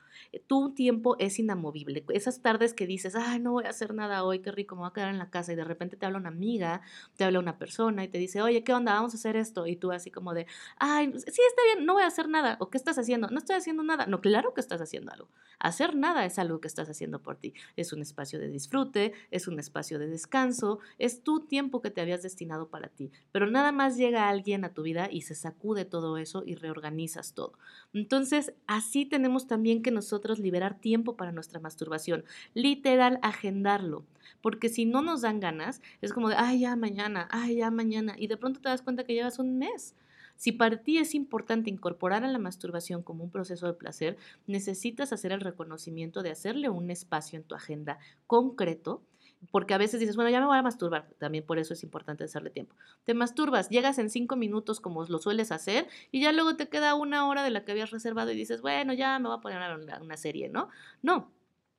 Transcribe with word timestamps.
Tu 0.48 0.74
tiempo 0.74 1.16
es 1.20 1.40
inamovible. 1.40 2.06
Esas 2.10 2.42
tardes 2.42 2.74
que 2.74 2.88
dices, 2.88 3.16
ay, 3.16 3.40
no 3.40 3.52
voy 3.52 3.66
a 3.66 3.70
hacer 3.70 3.94
nada 3.94 4.24
hoy, 4.24 4.40
qué 4.40 4.52
rico, 4.52 4.76
me 4.76 4.82
voy 4.82 4.90
a 4.90 4.94
quedar 4.94 5.10
en 5.10 5.18
la 5.18 5.30
casa 5.30 5.54
y 5.54 5.56
de 5.56 5.64
repente 5.64 5.98
te 5.98 6.06
habla 6.06 6.20
una 6.20 6.30
amiga, 6.30 6.82
te 7.18 7.24
habla 7.24 7.40
una 7.40 7.58
persona 7.58 8.04
y 8.04 8.08
te 8.08 8.18
dice, 8.18 8.42
oye, 8.42 8.64
¿qué 8.64 8.74
onda? 8.74 8.94
Vamos 8.94 9.14
a 9.14 9.18
hacer 9.18 9.36
esto. 9.36 9.68
Y 9.68 9.76
tú 9.76 9.92
así 9.92 10.12
como 10.12 10.34
de, 10.34 10.48
ay, 10.78 11.12
sí, 11.14 11.42
está 11.48 11.62
bien, 11.74 11.86
no 11.86 11.94
voy 11.94 12.04
a 12.04 12.08
hacer 12.08 12.30
nada. 12.30 12.58
¿O 12.60 12.70
qué 12.70 12.78
estás 12.78 12.98
haciendo? 12.98 13.28
No 13.30 13.38
estoy 13.38 13.56
haciendo 13.56 13.84
nada. 13.84 14.06
No, 14.06 14.22
claro 14.22 14.54
que 14.54 14.62
estás 14.62 14.82
haciendo 14.82 15.12
algo. 15.12 15.30
Hacer 15.60 15.96
nada 15.96 16.26
es 16.26 16.40
algo 16.40 16.60
que 16.60 16.68
estás 16.68 16.90
haciendo 16.90 17.22
por 17.22 17.38
ti. 17.38 17.54
Es 17.76 17.94
un 17.94 18.02
espacio 18.02 18.40
de 18.40 18.48
disfrute, 18.48 19.14
es 19.32 19.48
un 19.48 19.60
espacio 19.60 20.00
de 20.00 20.08
descanso, 20.08 20.80
es 20.98 21.24
tu 21.24 21.42
tiempo 21.42 21.82
que 21.82 21.92
te 21.92 22.02
habías 22.02 22.24
destinado 22.24 22.70
para 22.70 22.90
ti. 22.90 23.12
Pero 23.32 23.50
nada 23.50 23.72
más 23.72 23.98
llega 23.98 24.30
alguien 24.30 24.66
a 24.66 24.74
tu 24.74 24.84
vida 24.84 25.10
y 25.12 25.22
se 25.22 25.36
sacude 25.36 25.86
todo 25.86 26.18
eso 26.18 26.44
y 26.46 26.56
reorganizas 26.56 27.34
todo. 27.34 27.54
Entonces, 27.94 28.54
así 28.68 29.06
tenemos 29.06 29.48
también 29.48 29.82
que 29.82 29.92
nosotros 30.02 30.40
liberar 30.40 30.80
tiempo 30.80 31.16
para 31.16 31.32
nuestra 31.32 31.60
masturbación. 31.60 32.26
Literal, 32.56 33.20
agendarlo. 33.22 34.04
Porque 34.42 34.68
si 34.68 34.86
no 34.86 35.02
nos 35.04 35.22
dan 35.22 35.40
ganas, 35.40 35.82
es 36.02 36.12
como 36.12 36.30
de, 36.30 36.36
ay, 36.36 36.62
ya 36.62 36.76
mañana, 36.76 37.28
ay, 37.30 37.58
ya 37.58 37.70
mañana. 37.70 38.16
Y 38.18 38.26
de 38.26 38.38
pronto 38.38 38.60
te 38.60 38.70
das 38.70 38.82
cuenta 38.82 39.04
que 39.04 39.14
llevas 39.14 39.38
un 39.38 39.60
mes. 39.60 39.96
Si 40.36 40.52
para 40.52 40.82
ti 40.82 40.98
es 40.98 41.14
importante 41.14 41.70
incorporar 41.70 42.24
a 42.24 42.28
la 42.28 42.40
masturbación 42.40 43.04
como 43.04 43.24
un 43.24 43.30
proceso 43.30 43.68
de 43.68 43.76
placer, 43.76 44.18
necesitas 44.48 45.14
hacer 45.14 45.32
el 45.32 45.42
reconocimiento 45.42 46.24
de 46.24 46.32
hacerle 46.32 46.70
un 46.70 46.90
espacio 46.90 47.38
en 47.38 47.44
tu 47.44 47.54
agenda 47.54 48.00
concreto 48.26 49.04
porque 49.50 49.74
a 49.74 49.78
veces 49.78 50.00
dices, 50.00 50.16
bueno, 50.16 50.30
ya 50.30 50.40
me 50.40 50.46
voy 50.46 50.58
a 50.58 50.62
masturbar, 50.62 51.10
también 51.18 51.46
por 51.46 51.58
eso 51.58 51.74
es 51.74 51.84
importante 51.84 52.24
hacerle 52.24 52.52
tiempo. 52.52 52.76
Te 53.04 53.14
masturbas, 53.14 53.70
llegas 53.70 53.98
en 53.98 54.10
cinco 54.10 54.36
minutos 54.36 54.80
como 54.80 55.04
lo 55.06 55.18
sueles 55.18 55.52
hacer 55.52 55.88
y 56.12 56.22
ya 56.22 56.32
luego 56.32 56.56
te 56.56 56.70
queda 56.70 56.94
una 56.96 57.28
hora 57.28 57.44
de 57.44 57.50
la 57.50 57.66
que 57.66 57.72
habías 57.72 57.92
reservado 57.92 58.32
y 58.32 58.36
dices, 58.36 58.62
bueno, 58.62 58.94
ya 58.94 59.18
me 59.20 59.30
voy 59.30 59.38
a 59.38 59.42
poner 59.42 59.78
una, 59.78 60.02
una 60.02 60.18
serie, 60.18 60.50
¿no? 60.50 60.70
No, 61.02 61.32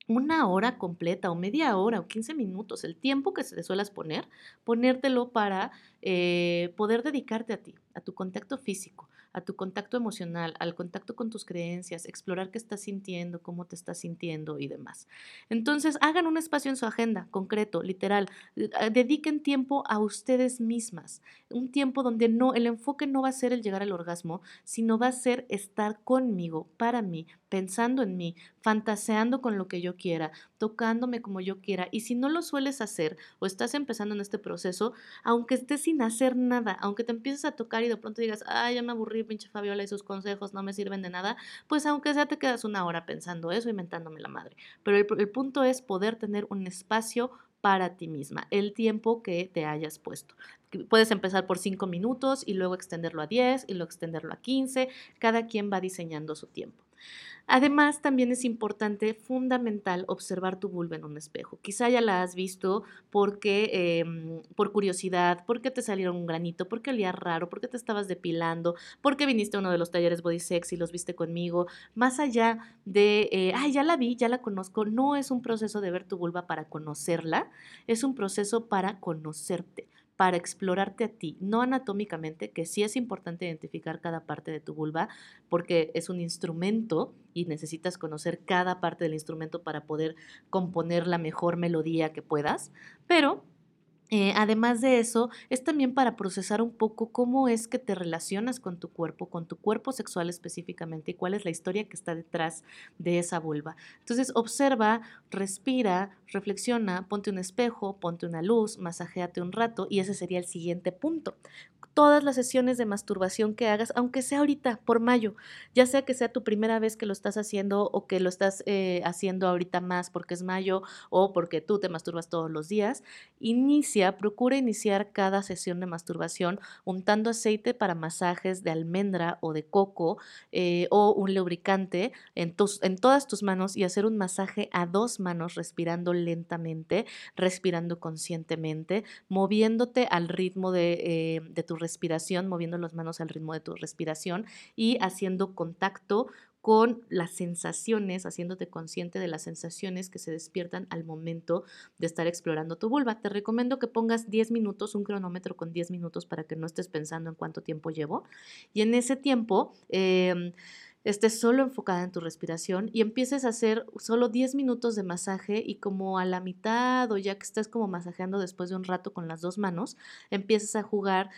una 0.07 0.47
hora 0.47 0.77
completa 0.77 1.31
o 1.31 1.35
media 1.35 1.77
hora 1.77 1.99
o 1.99 2.07
15 2.07 2.33
minutos, 2.33 2.83
el 2.83 2.95
tiempo 2.95 3.33
que 3.33 3.43
te 3.43 3.63
suelas 3.63 3.89
poner, 3.89 4.27
ponértelo 4.63 5.29
para 5.29 5.71
eh, 6.01 6.73
poder 6.75 7.03
dedicarte 7.03 7.53
a 7.53 7.57
ti, 7.57 7.75
a 7.93 8.01
tu 8.01 8.13
contacto 8.13 8.57
físico, 8.57 9.09
a 9.33 9.41
tu 9.41 9.55
contacto 9.55 9.97
emocional, 9.97 10.53
al 10.59 10.75
contacto 10.75 11.15
con 11.15 11.29
tus 11.29 11.43
creencias, 11.43 12.05
explorar 12.05 12.51
qué 12.51 12.57
estás 12.57 12.81
sintiendo, 12.81 13.41
cómo 13.41 13.65
te 13.65 13.75
estás 13.75 13.97
sintiendo 13.97 14.59
y 14.59 14.67
demás. 14.67 15.07
Entonces, 15.49 15.97
hagan 16.01 16.27
un 16.27 16.37
espacio 16.37 16.69
en 16.69 16.77
su 16.77 16.85
agenda, 16.85 17.27
concreto, 17.31 17.81
literal. 17.81 18.29
Eh, 18.55 18.69
dediquen 18.91 19.41
tiempo 19.41 19.83
a 19.87 19.99
ustedes 19.99 20.61
mismas. 20.61 21.21
Un 21.49 21.69
tiempo 21.69 22.03
donde 22.03 22.29
no, 22.29 22.53
el 22.53 22.67
enfoque 22.67 23.07
no 23.07 23.23
va 23.23 23.29
a 23.29 23.33
ser 23.33 23.53
el 23.53 23.61
llegar 23.61 23.81
al 23.81 23.91
orgasmo, 23.91 24.41
sino 24.63 24.97
va 24.97 25.07
a 25.07 25.11
ser 25.11 25.45
estar 25.49 25.99
conmigo, 26.03 26.67
para 26.77 27.01
mí, 27.01 27.27
pensando 27.53 28.01
en 28.01 28.17
mí, 28.17 28.35
fantaseando 28.61 29.39
con 29.39 29.59
lo 29.59 29.67
que 29.67 29.79
yo 29.79 29.95
quiera, 29.95 30.31
tocándome 30.57 31.21
como 31.21 31.39
yo 31.39 31.61
quiera. 31.61 31.87
Y 31.91 31.99
si 31.99 32.15
no 32.15 32.27
lo 32.27 32.41
sueles 32.41 32.81
hacer 32.81 33.15
o 33.37 33.45
estás 33.45 33.75
empezando 33.75 34.15
en 34.15 34.21
este 34.21 34.39
proceso, 34.39 34.93
aunque 35.23 35.53
estés 35.53 35.83
sin 35.83 36.01
hacer 36.01 36.35
nada, 36.35 36.71
aunque 36.81 37.03
te 37.03 37.11
empieces 37.11 37.45
a 37.45 37.51
tocar 37.51 37.83
y 37.83 37.89
de 37.89 37.95
pronto 37.95 38.23
digas, 38.23 38.43
ay, 38.47 38.73
ya 38.73 38.81
me 38.81 38.91
aburrí, 38.91 39.23
pinche 39.23 39.49
Fabiola 39.49 39.83
y 39.83 39.87
sus 39.87 40.01
consejos 40.01 40.55
no 40.55 40.63
me 40.63 40.73
sirven 40.73 41.03
de 41.03 41.11
nada, 41.11 41.37
pues 41.67 41.85
aunque 41.85 42.15
sea 42.15 42.25
te 42.25 42.39
quedas 42.39 42.63
una 42.63 42.85
hora 42.85 43.05
pensando 43.05 43.51
eso, 43.51 43.69
inventándome 43.69 44.19
la 44.19 44.29
madre. 44.29 44.57
Pero 44.81 44.97
el, 44.97 45.05
el 45.19 45.29
punto 45.29 45.63
es 45.63 45.83
poder 45.83 46.15
tener 46.15 46.47
un 46.49 46.65
espacio 46.65 47.29
para 47.61 47.97
ti 47.97 48.07
misma, 48.07 48.47
el 48.49 48.73
tiempo 48.73 49.21
que 49.21 49.47
te 49.53 49.65
hayas 49.65 49.99
puesto. 49.99 50.33
Puedes 50.89 51.11
empezar 51.11 51.45
por 51.45 51.59
5 51.59 51.85
minutos 51.85 52.41
y 52.47 52.55
luego 52.55 52.73
extenderlo 52.73 53.21
a 53.21 53.27
10 53.27 53.65
y 53.67 53.75
luego 53.75 53.85
extenderlo 53.85 54.33
a 54.33 54.37
15. 54.37 54.89
Cada 55.19 55.45
quien 55.45 55.71
va 55.71 55.79
diseñando 55.79 56.35
su 56.35 56.47
tiempo. 56.47 56.83
Además, 57.45 58.01
también 58.01 58.31
es 58.31 58.45
importante, 58.45 59.13
fundamental, 59.13 60.05
observar 60.07 60.59
tu 60.59 60.69
vulva 60.69 60.95
en 60.95 61.03
un 61.03 61.17
espejo. 61.17 61.59
Quizá 61.61 61.89
ya 61.89 61.99
la 61.99 62.21
has 62.21 62.35
visto 62.35 62.83
porque, 63.09 63.99
em, 63.99 64.41
por 64.55 64.71
curiosidad, 64.71 65.43
porque 65.45 65.69
te 65.69 65.81
salieron 65.81 66.15
un 66.15 66.25
granito, 66.25 66.69
porque 66.69 66.91
olía 66.91 67.11
raro, 67.11 67.49
porque 67.49 67.67
te 67.67 67.75
estabas 67.77 68.07
depilando, 68.07 68.75
porque 69.01 69.25
viniste 69.25 69.57
a 69.57 69.59
uno 69.59 69.71
de 69.71 69.77
los 69.77 69.91
talleres 69.91 70.21
Body 70.21 70.39
Sex 70.39 70.71
y 70.71 70.77
los 70.77 70.91
viste 70.93 71.15
conmigo. 71.15 71.67
Más 71.95 72.19
allá 72.19 72.59
de, 72.85 73.29
eh, 73.31 73.51
ay, 73.55 73.73
ya 73.73 73.83
la 73.83 73.97
vi, 73.97 74.15
ya 74.15 74.29
la 74.29 74.41
conozco, 74.41 74.85
no 74.85 75.15
es 75.17 75.29
un 75.29 75.41
proceso 75.41 75.81
de 75.81 75.91
ver 75.91 76.05
tu 76.05 76.17
vulva 76.17 76.47
para 76.47 76.69
conocerla, 76.69 77.49
es 77.87 78.03
un 78.03 78.15
proceso 78.15 78.67
para 78.67 78.99
conocerte 79.01 79.89
para 80.15 80.37
explorarte 80.37 81.03
a 81.03 81.07
ti, 81.07 81.37
no 81.39 81.61
anatómicamente, 81.61 82.51
que 82.51 82.65
sí 82.65 82.83
es 82.83 82.95
importante 82.95 83.45
identificar 83.45 83.99
cada 83.99 84.25
parte 84.25 84.51
de 84.51 84.59
tu 84.59 84.73
vulva 84.73 85.09
porque 85.49 85.91
es 85.95 86.09
un 86.09 86.19
instrumento 86.19 87.13
y 87.33 87.45
necesitas 87.45 87.97
conocer 87.97 88.39
cada 88.45 88.79
parte 88.79 89.05
del 89.05 89.13
instrumento 89.13 89.63
para 89.63 89.85
poder 89.85 90.15
componer 90.49 91.07
la 91.07 91.17
mejor 91.17 91.57
melodía 91.57 92.13
que 92.13 92.21
puedas, 92.21 92.71
pero 93.07 93.43
eh, 94.15 94.31
además 94.35 94.79
de 94.79 94.99
eso, 94.99 95.31
es 95.49 95.63
también 95.63 95.95
para 95.95 96.15
procesar 96.15 96.61
un 96.61 96.69
poco 96.69 97.11
cómo 97.11 97.47
es 97.47 97.67
que 97.67 97.79
te 97.79 97.95
relacionas 97.95 98.59
con 98.59 98.77
tu 98.77 98.89
cuerpo, 98.89 99.27
con 99.27 99.47
tu 99.47 99.57
cuerpo 99.57 99.91
sexual 99.91 100.29
específicamente 100.29 101.09
y 101.09 101.13
cuál 101.15 101.33
es 101.33 101.45
la 101.45 101.49
historia 101.49 101.89
que 101.89 101.95
está 101.95 102.13
detrás 102.13 102.63
de 102.99 103.17
esa 103.17 103.39
vulva. 103.39 103.75
Entonces, 104.01 104.31
observa, 104.35 105.01
respira, 105.31 106.15
reflexiona, 106.27 107.07
ponte 107.07 107.31
un 107.31 107.39
espejo, 107.39 107.97
ponte 107.99 108.27
una 108.27 108.43
luz, 108.43 108.77
masajéate 108.77 109.41
un 109.41 109.51
rato 109.51 109.87
y 109.89 109.99
ese 109.99 110.13
sería 110.13 110.37
el 110.37 110.45
siguiente 110.45 110.91
punto 110.91 111.35
todas 111.93 112.23
las 112.23 112.35
sesiones 112.35 112.77
de 112.77 112.85
masturbación 112.85 113.53
que 113.53 113.67
hagas, 113.67 113.93
aunque 113.95 114.21
sea 114.21 114.39
ahorita, 114.39 114.79
por 114.83 114.99
mayo, 114.99 115.35
ya 115.75 115.85
sea 115.85 116.03
que 116.03 116.13
sea 116.13 116.31
tu 116.31 116.43
primera 116.43 116.79
vez 116.79 116.97
que 116.97 117.05
lo 117.05 117.13
estás 117.13 117.37
haciendo 117.37 117.89
o 117.91 118.07
que 118.07 118.19
lo 118.19 118.29
estás 118.29 118.63
eh, 118.65 119.01
haciendo 119.05 119.47
ahorita 119.47 119.81
más 119.81 120.09
porque 120.09 120.33
es 120.33 120.43
mayo 120.43 120.81
o 121.09 121.33
porque 121.33 121.61
tú 121.61 121.79
te 121.79 121.89
masturbas 121.89 122.29
todos 122.29 122.49
los 122.49 122.67
días, 122.67 123.03
inicia, 123.39 124.02
procura 124.11 124.57
iniciar 124.57 125.11
cada 125.11 125.41
sesión 125.41 125.79
de 125.79 125.85
masturbación 125.85 126.59
untando 126.83 127.29
aceite 127.29 127.73
para 127.73 127.95
masajes 127.95 128.63
de 128.63 128.71
almendra 128.71 129.37
o 129.41 129.53
de 129.53 129.63
coco 129.65 130.17
eh, 130.51 130.87
o 130.91 131.13
un 131.13 131.33
lubricante 131.33 132.11
en, 132.35 132.53
tus, 132.53 132.81
en 132.83 132.97
todas 132.97 133.27
tus 133.27 133.41
manos 133.41 133.75
y 133.75 133.83
hacer 133.83 134.05
un 134.05 134.17
masaje 134.17 134.69
a 134.71 134.85
dos 134.85 135.19
manos 135.19 135.55
respirando 135.55 136.13
lentamente, 136.13 137.05
respirando 137.35 137.99
conscientemente, 137.99 139.03
moviéndote 139.29 140.07
al 140.09 140.27
ritmo 140.27 140.71
de, 140.71 140.93
eh, 140.93 141.41
de 141.49 141.63
tu 141.63 141.75
respiración, 141.75 142.47
moviendo 142.47 142.77
las 142.77 142.93
manos 142.93 143.21
al 143.21 143.29
ritmo 143.29 143.53
de 143.53 143.59
tu 143.61 143.75
respiración 143.75 144.45
y 144.75 144.97
haciendo 145.01 145.55
contacto 145.55 146.27
con 146.63 147.01
las 147.09 147.31
sensaciones, 147.31 148.25
haciéndote 148.25 148.67
consciente 148.67 149.19
de 149.19 149.27
las 149.27 149.41
sensaciones 149.41 150.09
que 150.09 150.17
se 150.17 150.31
despiertan 150.31 150.87
al 150.91 151.03
momento 151.03 151.65
de 151.97 152.07
estar 152.07 152.25
explorando 152.25 152.77
tu 152.77 152.87
vulva. 152.87 153.19
Te 153.19 153.27
recomiendo 153.27 153.79
que 153.79 153.87
pongas 153.87 154.29
10 154.29 154.51
minutos, 154.51 154.95
un 154.95 155.03
cronómetro 155.03 155.57
con 155.57 155.73
10 155.73 155.91
minutos 155.91 156.25
para 156.25 156.45
que 156.45 156.55
no 156.55 156.65
estés 156.65 156.87
pensando 156.87 157.29
en 157.29 157.35
cuánto 157.35 157.59
tiempo 157.59 157.89
llevo. 157.89 158.23
Y 158.73 158.81
en 158.81 158.93
ese 158.93 159.17
tiempo... 159.17 159.73
Eh, 159.89 160.53
estés 161.03 161.39
solo 161.39 161.63
enfocada 161.63 162.03
en 162.03 162.11
tu 162.11 162.21
respiración 162.21 162.89
y 162.93 163.01
empieces 163.01 163.43
a 163.43 163.49
hacer 163.49 163.85
solo 163.97 164.29
10 164.29 164.55
minutos 164.55 164.95
de 164.95 165.03
masaje 165.03 165.61
y 165.65 165.75
como 165.75 166.17
a 166.17 166.25
la 166.25 166.39
mitad 166.39 167.11
o 167.11 167.17
ya 167.17 167.35
que 167.35 167.43
estás 167.43 167.67
como 167.67 167.87
masajeando 167.87 168.39
después 168.39 168.69
de 168.69 168.77
un 168.77 168.85
rato 168.85 169.11
con 169.13 169.27
las 169.27 169.41
dos 169.41 169.57
manos, 169.57 169.97
empieces 170.29 170.75
a 170.75 170.83
jugar 170.83 171.29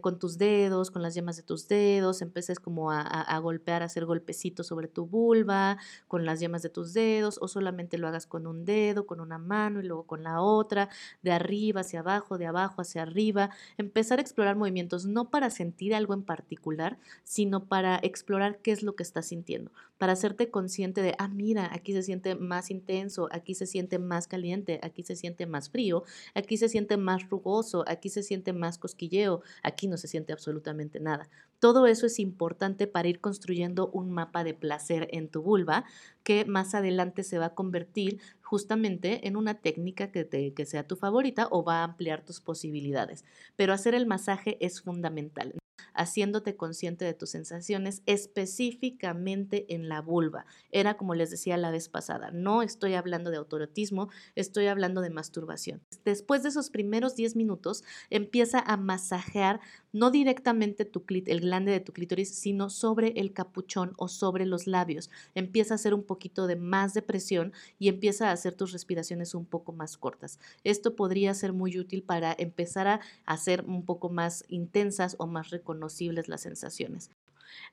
con 0.00 0.18
tus 0.18 0.38
dedos, 0.38 0.90
con 0.90 1.02
las 1.02 1.14
yemas 1.14 1.36
de 1.36 1.42
tus 1.42 1.68
dedos, 1.68 2.22
empieces 2.22 2.60
como 2.60 2.90
a, 2.90 3.02
a, 3.02 3.38
golpear, 3.38 3.82
a 3.82 3.86
hacer 3.86 4.06
golpecitos 4.06 4.66
sobre 4.66 4.88
tu 4.88 5.06
vulva 5.06 5.76
con 6.06 6.24
las 6.24 6.40
yemas 6.40 6.62
de 6.62 6.70
tus 6.70 6.94
dedos 6.94 7.38
o 7.42 7.48
solamente 7.48 7.98
lo 7.98 8.08
hagas 8.08 8.26
con 8.26 8.46
un 8.46 8.64
dedo, 8.64 9.06
con 9.06 9.20
una 9.20 9.38
mano 9.38 9.80
y 9.80 9.86
luego 9.86 10.04
con 10.04 10.22
la 10.22 10.40
otra, 10.40 10.88
de 11.22 11.32
arriba 11.32 11.82
hacia 11.82 12.00
abajo, 12.00 12.38
de 12.38 12.46
abajo 12.46 12.80
hacia 12.80 13.02
arriba, 13.02 13.50
empezar 13.76 14.18
a 14.18 14.22
explorar 14.22 14.56
movimientos 14.56 15.04
no 15.04 15.30
para 15.30 15.50
sentir 15.50 15.94
algo 15.94 16.14
en 16.14 16.22
particular, 16.22 16.98
sino 17.24 17.66
para 17.66 17.98
explorar 18.02 18.58
qué 18.62 18.77
lo 18.82 18.94
que 18.96 19.02
estás 19.02 19.26
sintiendo, 19.26 19.72
para 19.98 20.12
hacerte 20.12 20.50
consciente 20.50 21.02
de, 21.02 21.14
ah, 21.18 21.28
mira, 21.28 21.68
aquí 21.72 21.92
se 21.92 22.02
siente 22.02 22.34
más 22.34 22.70
intenso, 22.70 23.28
aquí 23.30 23.54
se 23.54 23.66
siente 23.66 23.98
más 23.98 24.26
caliente, 24.26 24.80
aquí 24.82 25.02
se 25.02 25.16
siente 25.16 25.46
más 25.46 25.70
frío, 25.70 26.04
aquí 26.34 26.56
se 26.56 26.68
siente 26.68 26.96
más 26.96 27.28
rugoso, 27.28 27.84
aquí 27.86 28.08
se 28.08 28.22
siente 28.22 28.52
más 28.52 28.78
cosquilleo, 28.78 29.42
aquí 29.62 29.88
no 29.88 29.96
se 29.96 30.08
siente 30.08 30.32
absolutamente 30.32 31.00
nada. 31.00 31.28
Todo 31.58 31.86
eso 31.86 32.06
es 32.06 32.20
importante 32.20 32.86
para 32.86 33.08
ir 33.08 33.20
construyendo 33.20 33.90
un 33.90 34.10
mapa 34.10 34.44
de 34.44 34.54
placer 34.54 35.08
en 35.10 35.28
tu 35.28 35.42
vulva 35.42 35.84
que 36.22 36.44
más 36.44 36.74
adelante 36.74 37.24
se 37.24 37.38
va 37.38 37.46
a 37.46 37.54
convertir 37.54 38.20
justamente 38.42 39.26
en 39.26 39.36
una 39.36 39.54
técnica 39.54 40.12
que, 40.12 40.24
te, 40.24 40.54
que 40.54 40.66
sea 40.66 40.86
tu 40.86 40.96
favorita 40.96 41.48
o 41.50 41.64
va 41.64 41.80
a 41.80 41.84
ampliar 41.84 42.24
tus 42.24 42.40
posibilidades. 42.40 43.24
Pero 43.56 43.72
hacer 43.72 43.94
el 43.94 44.06
masaje 44.06 44.56
es 44.60 44.80
fundamental 44.80 45.57
haciéndote 45.98 46.56
consciente 46.56 47.04
de 47.04 47.12
tus 47.12 47.30
sensaciones 47.30 48.02
específicamente 48.06 49.66
en 49.74 49.88
la 49.88 50.00
vulva. 50.00 50.46
Era 50.70 50.96
como 50.96 51.14
les 51.14 51.30
decía 51.30 51.56
la 51.56 51.70
vez 51.70 51.88
pasada, 51.88 52.30
no 52.30 52.62
estoy 52.62 52.94
hablando 52.94 53.30
de 53.30 53.36
autorotismo, 53.36 54.08
estoy 54.36 54.66
hablando 54.66 55.00
de 55.00 55.10
masturbación. 55.10 55.82
Después 56.04 56.42
de 56.42 56.50
esos 56.50 56.70
primeros 56.70 57.16
10 57.16 57.36
minutos, 57.36 57.82
empieza 58.10 58.60
a 58.60 58.76
masajear 58.76 59.60
no 59.92 60.10
directamente 60.10 60.84
tu 60.84 61.04
el 61.08 61.40
glande 61.40 61.72
de 61.72 61.80
tu 61.80 61.92
clítoris, 61.92 62.34
sino 62.34 62.70
sobre 62.70 63.08
el 63.16 63.32
capuchón 63.32 63.94
o 63.96 64.08
sobre 64.08 64.46
los 64.46 64.66
labios. 64.66 65.10
Empieza 65.34 65.74
a 65.74 65.76
hacer 65.76 65.94
un 65.94 66.04
poquito 66.04 66.46
de 66.46 66.56
más 66.56 66.94
de 66.94 67.02
presión 67.02 67.52
y 67.78 67.88
empieza 67.88 68.28
a 68.28 68.32
hacer 68.32 68.54
tus 68.54 68.72
respiraciones 68.72 69.34
un 69.34 69.46
poco 69.46 69.72
más 69.72 69.96
cortas. 69.96 70.38
Esto 70.64 70.94
podría 70.94 71.34
ser 71.34 71.52
muy 71.52 71.78
útil 71.78 72.02
para 72.02 72.34
empezar 72.38 72.86
a 72.86 73.00
hacer 73.24 73.64
un 73.66 73.84
poco 73.84 74.10
más 74.10 74.44
intensas 74.48 75.16
o 75.18 75.26
más 75.26 75.50
reconocibles 75.88 76.28
las 76.28 76.42
sensaciones. 76.42 77.10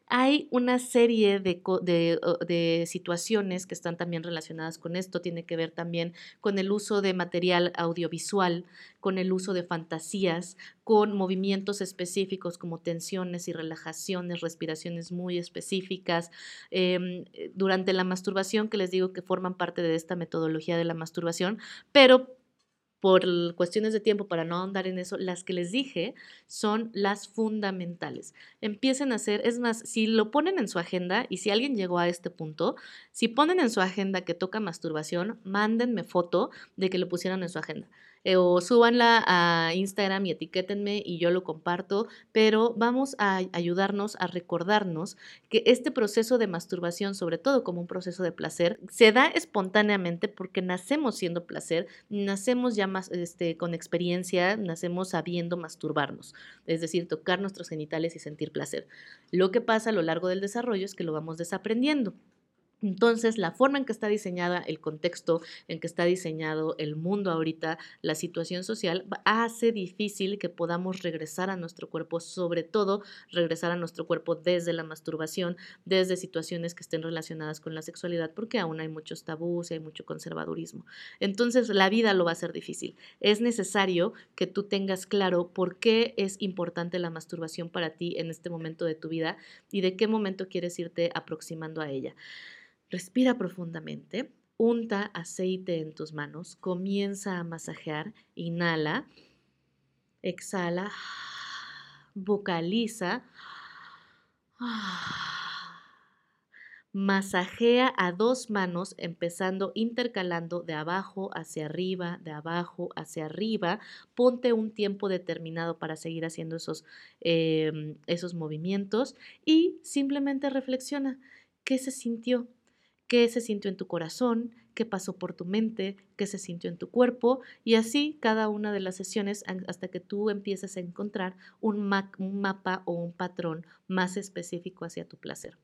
Hay 0.08 0.48
una 0.52 0.80
serie 0.80 1.40
de, 1.40 2.86
situaciones 2.88 3.66
que 3.66 3.74
están 3.74 3.98
también 3.98 4.24
relacionadas 4.24 4.78
con 4.78 4.96
esto. 4.96 5.20
Tiene 5.20 5.44
que 5.44 5.58
ver 5.58 5.72
también 5.72 6.14
con 6.42 6.60
el 6.60 6.72
uso 6.72 7.02
de 7.02 7.14
material 7.14 7.74
audiovisual, 7.76 8.66
con 9.00 9.18
el 9.18 9.34
uso 9.34 9.54
de 9.54 9.64
fantasías, 9.64 10.58
con 10.84 11.18
movimientos 11.18 11.82
específicos 11.82 12.58
como 12.58 12.80
tensiones 12.80 13.48
y 13.48 13.54
relajaciones, 13.54 14.42
respiraciones 14.42 15.12
muy 15.12 15.38
específicas. 15.38 16.32
Em, 16.72 17.26
durante 17.54 17.92
la 17.92 18.04
masturbación, 18.04 18.70
que 18.70 18.78
les 18.78 18.92
digo 18.92 19.12
que 19.12 19.22
forman 19.22 19.56
parte 19.56 19.82
de 19.82 19.96
esta 19.96 20.16
metodología 20.16 20.78
de 20.78 20.86
la 20.86 20.94
masturbación, 20.94 21.58
pero 21.92 22.38
por 23.06 23.54
cuestiones 23.54 23.94
de 23.94 24.00
tiempo, 24.00 24.28
para 24.28 24.46
no 24.46 24.56
ahondar 24.56 24.88
en 24.88 24.98
eso, 24.98 25.16
las 25.20 25.44
que 25.44 25.54
les 25.54 25.72
dije 25.72 26.16
son 26.48 26.90
las 26.92 27.28
fundamentales. 27.28 28.34
Empiecen 28.62 29.12
a 29.12 29.18
hacer, 29.18 29.46
es 29.46 29.60
más, 29.60 29.78
si 29.78 30.08
lo 30.08 30.32
ponen 30.32 30.58
en 30.58 30.68
su 30.68 30.80
agenda 30.80 31.28
y 31.30 31.38
si 31.38 31.52
alguien 31.52 31.76
llegó 31.76 32.00
a 32.00 32.08
este 32.08 32.32
punto, 32.32 32.76
si 33.12 33.28
ponen 33.28 33.60
en 33.60 33.70
su 33.70 33.80
agenda 33.80 34.22
que 34.22 34.34
toca 34.34 34.60
masturbación, 34.60 35.40
mándenme 35.44 36.04
foto 36.04 36.50
de 36.78 36.90
que 36.90 36.98
lo 36.98 37.08
pusieron 37.08 37.44
en 37.44 37.50
su 37.50 37.60
agenda. 37.60 37.88
Eh, 38.26 38.38
o 38.38 38.60
súbanla 38.60 39.24
a 39.28 39.74
Instagram 39.76 40.26
y 40.26 40.32
etiquétenme 40.32 41.02
y 41.06 41.20
yo 41.20 41.30
lo 41.30 41.44
comparto, 41.44 42.08
pero 42.32 42.74
vamos 42.76 43.16
a 43.20 43.42
ayudarnos 43.54 44.18
a 44.20 44.26
recordarnos 44.26 45.16
que 45.48 45.62
este 45.68 45.92
proceso 45.92 46.40
de 46.40 46.48
masturbación, 46.48 47.14
sobre 47.14 47.38
todo 47.38 47.64
como 47.64 47.82
un 47.82 47.88
proceso 47.88 48.24
de 48.24 48.32
placer, 48.32 48.80
se 48.90 49.12
da 49.12 49.28
espontáneamente 49.28 50.28
porque 50.28 50.64
nacemos 50.64 51.16
siendo 51.16 51.46
placer, 51.46 51.86
nacemos 52.10 52.76
ya 52.76 52.88
más 52.88 53.12
este, 53.12 53.58
con 53.58 53.76
experiencia, 53.76 54.58
nacemos 54.58 55.10
sabiendo 55.10 55.56
masturbarnos, 55.56 56.34
es 56.66 56.82
decir, 56.82 57.08
tocar 57.08 57.40
nuestros 57.40 57.70
genitales 57.70 58.16
y 58.16 58.20
sentir 58.20 58.52
placer. 58.52 58.88
Lo 59.32 59.52
que 59.52 59.62
pasa 59.62 59.92
a 59.92 59.94
lo 59.94 60.02
largo 60.02 60.30
del 60.30 60.42
desarrollo 60.42 60.86
es 60.86 60.96
que 60.96 61.04
lo 61.04 61.14
vamos 61.14 61.38
desaprendiendo. 61.38 62.16
Entonces, 62.86 63.40
la 63.40 63.52
forma 63.52 63.80
en 63.80 63.86
que 63.86 63.92
está 63.92 64.08
diseñada 64.08 64.60
el 64.60 64.80
contexto, 64.80 65.42
en 65.68 65.80
que 65.80 65.88
está 65.88 66.06
diseñado 66.06 66.76
el 66.78 66.96
mundo 66.96 67.32
ahorita, 67.32 67.80
la 68.04 68.14
situación 68.14 68.64
social, 68.64 69.08
hace 69.26 69.72
difícil 69.72 70.38
que 70.38 70.50
podamos 70.50 71.02
regresar 71.02 71.50
a 71.50 71.58
nuestro 71.58 71.90
cuerpo, 71.90 72.20
sobre 72.20 72.62
todo 72.62 73.02
regresar 73.32 73.72
a 73.72 73.76
nuestro 73.76 74.06
cuerpo 74.06 74.36
desde 74.36 74.72
la 74.72 74.84
masturbación, 74.84 75.58
desde 75.86 76.16
situaciones 76.16 76.76
que 76.76 76.82
estén 76.82 77.02
relacionadas 77.02 77.60
con 77.60 77.74
la 77.74 77.82
sexualidad, 77.82 78.34
porque 78.36 78.60
aún 78.60 78.80
hay 78.80 78.88
muchos 78.88 79.24
tabús 79.24 79.72
y 79.72 79.74
hay 79.74 79.80
mucho 79.80 80.06
conservadurismo. 80.06 80.86
Entonces, 81.20 81.70
la 81.70 81.90
vida 81.90 82.14
lo 82.14 82.24
va 82.24 82.32
a 82.32 82.34
hacer 82.34 82.54
difícil. 82.54 82.96
Es 83.20 83.42
necesario 83.42 84.14
que 84.36 84.46
tú 84.46 84.62
tengas 84.62 85.08
claro 85.08 85.48
por 85.48 85.80
qué 85.80 86.14
es 86.18 86.36
importante 86.40 87.00
la 87.00 87.10
masturbación 87.10 87.70
para 87.70 87.96
ti 87.96 88.14
en 88.20 88.30
este 88.30 88.52
momento 88.52 88.86
de 88.86 88.94
tu 88.94 89.10
vida 89.10 89.38
y 89.72 89.82
de 89.82 89.96
qué 89.96 90.08
momento 90.08 90.50
quieres 90.50 90.78
irte 90.78 91.10
aproximando 91.16 91.82
a 91.82 91.90
ella. 91.90 92.14
Respira 92.90 93.38
profundamente, 93.38 94.32
unta 94.58 95.12
aceite 95.14 95.80
en 95.80 95.94
tus 95.94 96.14
manos, 96.14 96.56
comienza 96.56 97.40
a 97.40 97.44
masajear, 97.44 98.14
inhala, 98.36 99.08
exhala, 100.22 100.92
vocaliza, 102.14 103.24
masajea 106.94 107.94
a 107.98 108.12
dos 108.14 108.50
manos, 108.50 108.96
empezando 108.98 109.72
intercalando 109.76 110.62
de 110.62 110.74
abajo 110.74 111.30
hacia 111.36 111.66
arriba, 111.66 112.20
de 112.24 112.32
abajo 112.32 112.90
hacia 112.96 113.26
arriba. 113.26 113.80
Ponte 114.16 114.54
un 114.54 114.72
tiempo 114.72 115.10
determinado 115.10 115.78
para 115.78 115.98
seguir 115.98 116.24
haciendo 116.24 116.56
esos, 116.56 116.86
em, 117.20 117.98
esos 118.08 118.34
movimientos 118.34 119.16
y 119.44 119.80
simplemente 119.84 120.50
reflexiona 120.50 121.20
qué 121.66 121.78
se 121.78 121.92
sintió, 121.92 122.48
qué 123.08 123.28
se 123.30 123.42
sintió 123.42 123.70
en 123.70 123.78
tu 123.78 123.88
corazón, 123.88 124.52
qué 124.74 124.86
pasó 124.86 125.18
por 125.18 125.34
tu 125.34 125.46
mente, 125.46 125.96
qué 126.18 126.28
se 126.28 126.38
sintió 126.38 126.70
en 126.70 126.78
tu 126.78 126.90
cuerpo 126.90 127.40
y 127.64 127.76
así 127.76 128.18
cada 128.22 128.50
una 128.50 128.72
de 128.74 128.82
las 128.82 128.96
sesiones 128.96 129.44
hasta 129.68 129.88
que 129.88 130.00
tú 130.00 130.30
empieces 130.30 130.78
a 130.78 130.82
encontrar 130.82 131.36
un, 131.62 131.88
mapa 131.88 132.84
o 132.86 132.94
un 132.94 133.14
patrón 133.14 133.66
más 133.88 134.18
específico 134.18 134.86
hacia 134.86 135.08
tu 135.08 135.18
placer. 135.18 135.58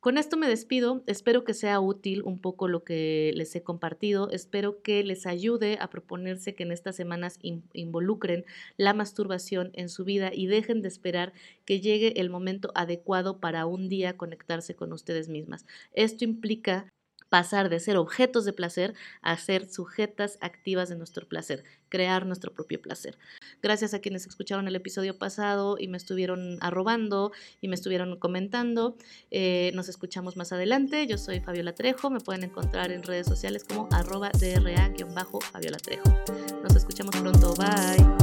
Con 0.00 0.18
esto 0.18 0.36
me 0.36 0.48
despido, 0.48 1.04
espero 1.06 1.44
que 1.44 1.54
sea 1.54 1.78
útil 1.78 2.22
un 2.24 2.40
poco 2.40 2.66
lo 2.66 2.82
que 2.82 3.30
les 3.36 3.54
he 3.54 3.62
compartido, 3.62 4.30
espero 4.30 4.82
que 4.82 5.04
les 5.04 5.26
ayude 5.26 5.78
a 5.80 5.90
proponerse 5.90 6.56
que 6.56 6.64
en 6.64 6.72
estas 6.72 6.96
semanas 6.96 7.38
involucren 7.72 8.44
la 8.76 8.94
masturbación 8.94 9.70
en 9.74 9.88
su 9.88 10.04
vida 10.04 10.32
y 10.34 10.48
dejen 10.48 10.82
de 10.82 10.88
esperar 10.88 11.32
que 11.64 11.80
llegue 11.80 12.20
el 12.20 12.30
momento 12.30 12.72
adecuado 12.74 13.38
para 13.38 13.64
un 13.66 13.88
día 13.88 14.16
conectarse 14.16 14.74
con 14.74 14.92
ustedes 14.92 15.28
mismas. 15.28 15.66
Esto 15.92 16.24
implica 16.24 16.92
pasar 17.32 17.70
de 17.70 17.80
ser 17.80 17.96
objetos 17.96 18.44
de 18.44 18.52
placer 18.52 18.92
a 19.22 19.38
ser 19.38 19.66
sujetas 19.66 20.36
activas 20.42 20.90
de 20.90 20.96
nuestro 20.96 21.26
placer, 21.26 21.64
crear 21.88 22.26
nuestro 22.26 22.52
propio 22.52 22.82
placer. 22.82 23.16
Gracias 23.62 23.94
a 23.94 24.00
quienes 24.00 24.26
escucharon 24.26 24.68
el 24.68 24.76
episodio 24.76 25.16
pasado 25.16 25.78
y 25.78 25.88
me 25.88 25.96
estuvieron 25.96 26.58
arrobando 26.60 27.32
y 27.62 27.68
me 27.68 27.74
estuvieron 27.74 28.18
comentando. 28.18 28.98
Eh, 29.30 29.72
nos 29.74 29.88
escuchamos 29.88 30.36
más 30.36 30.52
adelante. 30.52 31.06
Yo 31.06 31.16
soy 31.16 31.40
Fabiola 31.40 31.74
Trejo. 31.74 32.10
Me 32.10 32.20
pueden 32.20 32.44
encontrar 32.44 32.92
en 32.92 33.02
redes 33.02 33.28
sociales 33.28 33.64
como 33.64 33.88
arroba 33.92 34.30
DRA-Fabiola 34.38 35.78
Trejo. 35.78 36.14
Nos 36.62 36.76
escuchamos 36.76 37.16
pronto. 37.16 37.54
Bye. 37.54 38.21